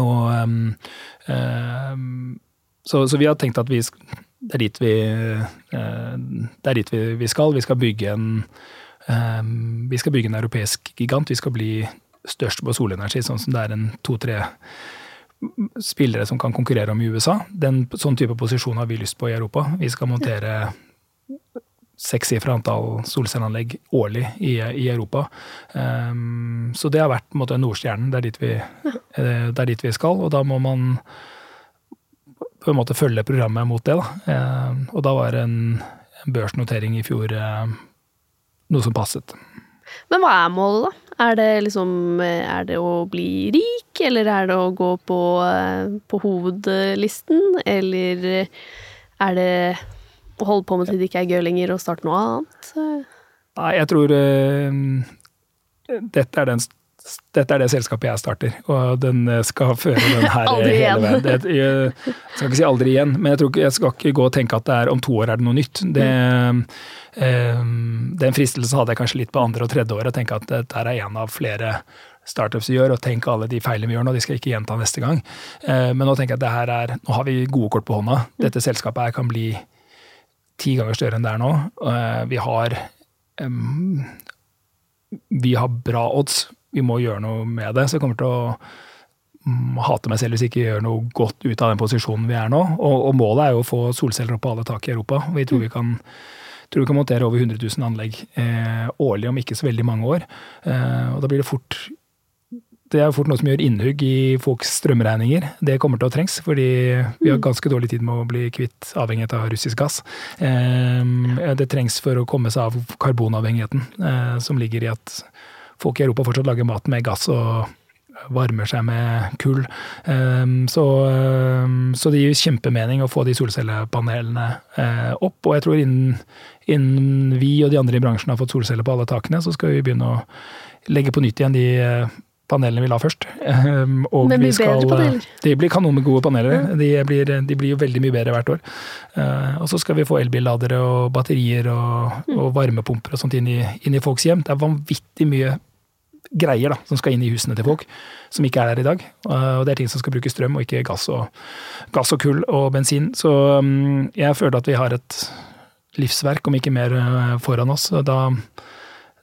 og 0.00 0.22
um, 1.28 2.36
så, 2.82 3.04
så, 3.06 3.18
vi 3.20 3.28
har 3.28 3.36
tenkt 3.38 3.60
at 3.60 3.70
vi, 3.70 3.82
det 4.40 4.56
er 4.56 4.64
dit 4.64 4.82
vi, 4.82 4.94
uh, 5.76 6.16
det 6.18 6.72
er 6.72 6.80
dit 6.80 6.94
vi, 6.94 7.02
vi, 7.20 7.30
skal. 7.30 7.54
Vi 7.54 7.64
skal 7.64 7.78
bygge 7.78 8.14
en 8.16 8.30
vi 9.90 9.98
skal 9.98 10.12
bygge 10.14 10.28
en 10.30 10.36
europeisk 10.38 10.92
gigant. 10.94 11.26
Vi 11.26 11.34
skal 11.34 11.50
bli 11.50 11.72
størst 12.28 12.62
på 12.64 12.74
solenergi, 12.76 13.22
sånn 13.24 13.40
som 13.40 13.54
det 13.54 13.64
er 13.64 13.74
en 13.74 13.88
to-tre 14.06 14.42
spillere 15.82 16.26
som 16.26 16.38
kan 16.38 16.54
konkurrere 16.54 16.94
om 16.94 17.00
i 17.02 17.10
USA. 17.10 17.40
Den, 17.48 17.84
sånn 17.98 18.16
type 18.18 18.36
posisjon 18.38 18.78
har 18.78 18.86
vi 18.86 19.00
lyst 19.00 19.18
på 19.18 19.30
i 19.30 19.34
Europa. 19.34 19.66
Vi 19.80 19.90
skal 19.90 20.10
montere 20.12 20.54
sekssifra 22.02 22.56
antall 22.56 23.02
solcelleanlegg 23.06 23.76
årlig 23.94 24.24
i, 24.38 24.56
i 24.58 24.88
Europa. 24.90 25.26
Um, 25.74 26.72
så 26.74 26.90
det 26.90 27.02
har 27.02 27.10
vært 27.12 27.28
på 27.30 27.36
en 27.36 27.42
måte 27.44 27.58
Nordstjernen. 27.60 28.10
Det 28.10 28.18
er, 28.18 28.26
dit 28.26 28.40
vi, 28.42 28.52
eh, 28.56 29.46
det 29.52 29.62
er 29.62 29.70
dit 29.70 29.84
vi 29.86 29.94
skal, 29.94 30.18
og 30.24 30.32
da 30.34 30.42
må 30.46 30.58
man 30.62 30.96
på 32.62 32.70
en 32.70 32.78
måte 32.78 32.94
følge 32.94 33.26
programmet 33.26 33.66
mot 33.66 33.84
det. 33.86 33.98
Da. 33.98 34.38
Um, 34.70 34.82
og 34.92 35.06
da 35.06 35.14
var 35.18 35.38
en, 35.38 35.56
en 36.22 36.34
børsnotering 36.34 36.98
i 36.98 37.06
fjor 37.06 37.34
um, 37.34 37.76
noe 38.72 38.86
som 38.86 38.94
passet. 38.96 39.34
Men 40.10 40.22
hva 40.22 40.34
er 40.42 40.52
målet, 40.54 40.88
da? 40.88 41.01
Er 41.22 41.36
det 41.38 41.48
liksom 41.68 42.20
Er 42.24 42.66
det 42.66 42.78
å 42.80 43.04
bli 43.10 43.52
rik, 43.54 44.00
eller 44.02 44.26
er 44.26 44.50
det 44.50 44.58
å 44.58 44.70
gå 44.74 44.92
på, 45.06 45.20
på 46.10 46.20
hovedlisten, 46.24 47.42
eller 47.68 48.26
er 49.22 49.36
det 49.38 49.52
å 50.42 50.48
holde 50.48 50.66
på 50.66 50.78
med 50.80 50.90
til 50.90 50.98
det 50.98 51.10
ikke 51.10 51.22
er 51.22 51.34
gøy 51.36 51.44
lenger, 51.46 51.74
og 51.74 51.82
starte 51.82 52.08
noe 52.08 52.20
annet? 52.20 52.70
Nei, 53.60 53.72
jeg 53.76 53.88
tror 53.92 54.14
uh, 54.16 54.78
dette 56.16 56.40
er 56.40 56.48
den 56.48 56.64
dette 57.34 57.56
er 57.56 57.62
det 57.62 57.70
selskapet 57.72 58.08
jeg 58.10 58.20
starter, 58.20 58.56
og 58.70 59.00
den 59.02 59.24
skal 59.48 59.74
føre 59.80 60.00
den 60.00 60.26
her 60.28 60.50
Aldri 60.52 60.74
hele 60.76 60.76
igjen. 60.76 61.02
veien. 61.02 61.22
Det, 61.24 61.56
jeg 61.56 62.14
skal 62.36 62.48
ikke 62.48 62.60
si 62.60 62.66
aldri 62.68 62.94
igjen, 62.94 63.16
men 63.18 63.32
jeg, 63.32 63.40
tror 63.42 63.60
jeg 63.62 63.76
skal 63.78 63.94
ikke 63.96 64.14
gå 64.18 64.28
og 64.28 64.34
tenke 64.36 64.58
at 64.58 64.68
det 64.68 64.76
er 64.76 64.92
om 64.92 65.02
to 65.02 65.16
år 65.22 65.32
er 65.32 65.40
det 65.40 65.46
noe 65.46 65.56
nytt. 65.56 65.82
Det, 65.96 66.06
eh, 67.16 67.66
den 68.22 68.38
fristelsen 68.38 68.78
hadde 68.78 68.94
jeg 68.94 69.02
kanskje 69.02 69.22
litt 69.22 69.34
på 69.34 69.42
andre 69.42 69.66
og 69.66 69.72
tredje 69.72 69.96
året, 69.96 70.12
å 70.12 70.18
tenke 70.20 70.38
at 70.38 70.48
dette 70.50 70.82
er 70.84 70.92
en 70.94 71.20
av 71.24 71.32
flere 71.32 71.80
startups 72.28 72.70
vi 72.70 72.78
gjør, 72.78 72.94
og 72.94 73.02
tenk 73.02 73.26
alle 73.30 73.48
de 73.50 73.60
feilene 73.62 73.90
vi 73.90 73.96
gjør 73.96 74.06
nå, 74.06 74.14
de 74.14 74.22
skal 74.22 74.36
jeg 74.36 74.42
ikke 74.44 74.54
gjenta 74.54 74.78
neste 74.78 75.02
gang. 75.02 75.22
Eh, 75.66 75.90
men 75.90 76.06
nå 76.06 76.14
tenker 76.18 76.36
jeg 76.36 76.40
at 76.40 76.46
det 76.46 76.54
her 76.54 76.74
er, 76.76 76.96
nå 77.02 77.16
har 77.16 77.26
vi 77.28 77.40
gode 77.50 77.72
kort 77.76 77.88
på 77.88 77.98
hånda. 77.98 78.24
Dette 78.42 78.62
selskapet 78.62 79.08
her 79.08 79.16
kan 79.16 79.30
bli 79.30 79.50
ti 80.62 80.76
ganger 80.78 80.98
større 80.98 81.18
enn 81.18 81.26
det 81.26 81.32
er 81.34 81.42
nå. 81.42 81.52
Eh, 81.90 82.22
vi 82.30 82.38
har 82.42 82.76
em, 83.42 84.04
vi 85.28 85.54
har 85.58 85.68
bra 85.68 86.06
odds. 86.14 86.46
Vi 86.72 86.84
må 86.84 86.98
gjøre 87.02 87.22
noe 87.24 87.46
med 87.48 87.74
det. 87.76 87.88
Så 87.88 87.98
jeg 87.98 88.04
kommer 88.04 88.18
til 88.20 88.28
å 88.28 88.52
mm, 89.46 89.80
hate 89.88 90.12
meg 90.12 90.20
selv 90.22 90.36
hvis 90.36 90.46
jeg 90.46 90.52
ikke 90.52 90.66
gjør 90.66 90.84
noe 90.86 91.08
godt 91.16 91.46
ut 91.46 91.64
av 91.64 91.72
den 91.72 91.80
posisjonen 91.82 92.28
vi 92.30 92.38
er 92.38 92.52
nå. 92.52 92.62
Og, 92.78 93.08
og 93.08 93.16
målet 93.18 93.46
er 93.46 93.56
jo 93.56 93.64
å 93.64 93.70
få 93.72 93.82
solceller 93.96 94.36
opp 94.36 94.44
på 94.46 94.54
alle 94.54 94.68
tak 94.68 94.88
i 94.88 94.94
Europa. 94.96 95.24
Vi 95.36 95.46
tror 95.48 95.64
vi 95.64 95.72
kan, 95.72 95.96
tror 96.72 96.84
vi 96.84 96.90
kan 96.92 97.00
montere 97.00 97.28
over 97.28 97.42
100 97.42 97.60
000 97.60 97.88
anlegg 97.90 98.22
eh, 98.40 98.86
årlig 99.02 99.32
om 99.32 99.42
ikke 99.42 99.58
så 99.58 99.68
veldig 99.68 99.88
mange 99.88 100.14
år. 100.16 100.28
Eh, 100.64 101.10
og 101.16 101.20
da 101.24 101.32
blir 101.32 101.44
det 101.44 101.50
fort 101.50 101.82
det 102.92 103.00
er 103.00 103.12
fort 103.14 103.28
noe 103.30 103.40
som 103.40 103.48
gjør 103.48 103.62
innhugg 103.64 104.02
i 104.04 104.36
folks 104.42 104.74
strømregninger. 104.82 105.46
Det 105.64 105.78
kommer 105.80 106.00
til 106.00 106.10
å 106.10 106.12
trengs, 106.12 106.38
fordi 106.44 106.66
vi 107.22 107.30
har 107.30 107.40
ganske 107.42 107.70
dårlig 107.72 107.88
tid 107.92 108.04
med 108.04 108.20
å 108.20 108.26
bli 108.28 108.50
kvitt 108.52 108.92
avhengighet 109.00 109.32
av 109.38 109.48
russisk 109.52 109.80
gass. 109.80 110.02
Eh, 110.38 111.00
Det 111.56 111.68
trengs 111.72 111.98
for 112.04 112.20
å 112.20 112.26
komme 112.28 112.50
seg 112.52 112.68
av 112.68 112.96
karbonavhengigheten, 113.00 113.80
eh, 114.02 114.38
som 114.40 114.58
ligger 114.58 114.84
i 114.84 114.92
at 114.92 115.22
folk 115.82 116.00
i 116.00 116.06
Europa 116.06 116.24
fortsatt 116.30 116.46
lager 116.48 116.64
mat 116.68 116.88
med 116.92 117.04
gass 117.06 117.28
og 117.32 117.66
varmer 118.30 118.68
seg 118.70 118.84
med 118.86 119.32
kull. 119.42 119.64
Eh, 120.06 120.46
Så, 120.70 120.84
eh, 121.10 121.68
så 121.98 122.10
det 122.12 122.20
gir 122.22 122.36
kjempemening 122.38 123.02
å 123.02 123.10
få 123.10 123.24
de 123.26 123.34
solcellepanelene 123.34 124.48
eh, 124.78 125.14
opp. 125.20 125.38
Og 125.48 125.56
jeg 125.56 125.64
tror 125.66 125.80
innen, 125.80 126.18
innen 126.70 127.38
vi 127.40 127.56
og 127.66 127.72
de 127.72 127.80
andre 127.80 127.96
i 127.98 128.02
bransjen 128.04 128.30
har 128.30 128.38
fått 128.38 128.54
solceller 128.54 128.86
på 128.86 128.92
alle 128.94 129.08
takene, 129.10 129.42
så 129.42 129.52
skal 129.56 129.74
vi 129.74 129.82
begynne 129.82 130.06
å 130.12 130.20
legge 130.92 131.10
på 131.14 131.22
nytt 131.24 131.40
igjen 131.42 131.56
de 131.56 131.64
eh, 131.82 132.06
panelene 132.52 132.84
vi 132.84 132.90
la 132.92 132.98
først. 133.00 133.26
Eh, 133.40 133.82
Og 134.12 134.28
Men 134.28 134.38
vi 134.42 134.50
mye 134.50 134.54
bedre 134.54 134.78
skal, 134.78 134.86
paneler. 134.92 135.26
De 135.42 135.54
blir 135.56 135.72
kanongode 135.72 136.22
paneler. 136.22 136.76
De, 136.78 136.92
blir, 137.08 137.24
de 137.48 137.54
blir 137.58 137.72
jo 137.74 137.80
veldig 137.80 138.02
mye 138.04 138.14
bedre 138.20 138.36
hvert 138.36 138.54
år. 138.54 138.62
Eh, 139.16 139.58
og 139.62 139.66
så 139.72 139.80
skal 139.82 139.96
vi 139.98 140.04
få 140.06 140.20
elbilladere 140.22 140.78
og 140.78 141.10
batterier 141.16 141.66
og, 141.72 142.22
Mm. 142.28 142.38
og 142.38 142.54
varmepumper 142.54 143.14
og 143.16 143.18
sånt 143.18 143.34
inn 143.34 143.48
i, 143.48 143.58
inn 143.86 143.94
i 143.98 144.00
folks 144.04 144.26
hjem. 144.28 144.42
Det 144.46 144.52
er 144.54 144.62
vanvittig 144.62 145.26
mye 145.26 145.58
greier 146.32 146.72
da, 146.72 146.78
som 146.88 146.98
skal 147.00 147.16
inn 147.16 147.24
i 147.26 147.30
husene 147.32 147.56
til 147.58 147.66
folk, 147.66 147.84
som 148.32 148.46
ikke 148.46 148.62
er 148.62 148.72
der 148.72 148.82
i 148.82 148.86
dag. 148.86 149.04
Eh, 149.28 149.54
og 149.60 149.64
det 149.66 149.74
er 149.74 149.82
ting 149.82 149.92
som 149.92 150.02
skal 150.02 150.14
bruke 150.14 150.32
strøm, 150.32 150.58
og 150.58 150.66
ikke 150.66 150.84
gass 150.88 151.08
og, 151.12 151.28
gass 151.94 152.14
og 152.14 152.22
kull 152.24 152.42
og 152.48 152.70
bensin. 152.76 153.12
Så 153.18 153.32
mm, 153.62 154.12
jeg 154.18 154.38
føler 154.38 154.58
at 154.58 154.70
vi 154.70 154.78
har 154.78 154.96
et 154.96 155.18
livsverk, 156.00 156.46
om 156.48 156.56
ikke 156.58 156.74
mer, 156.74 156.94
eh, 156.96 157.34
foran 157.44 157.72
oss. 157.74 157.90
og 157.92 158.06
Da 158.08 158.18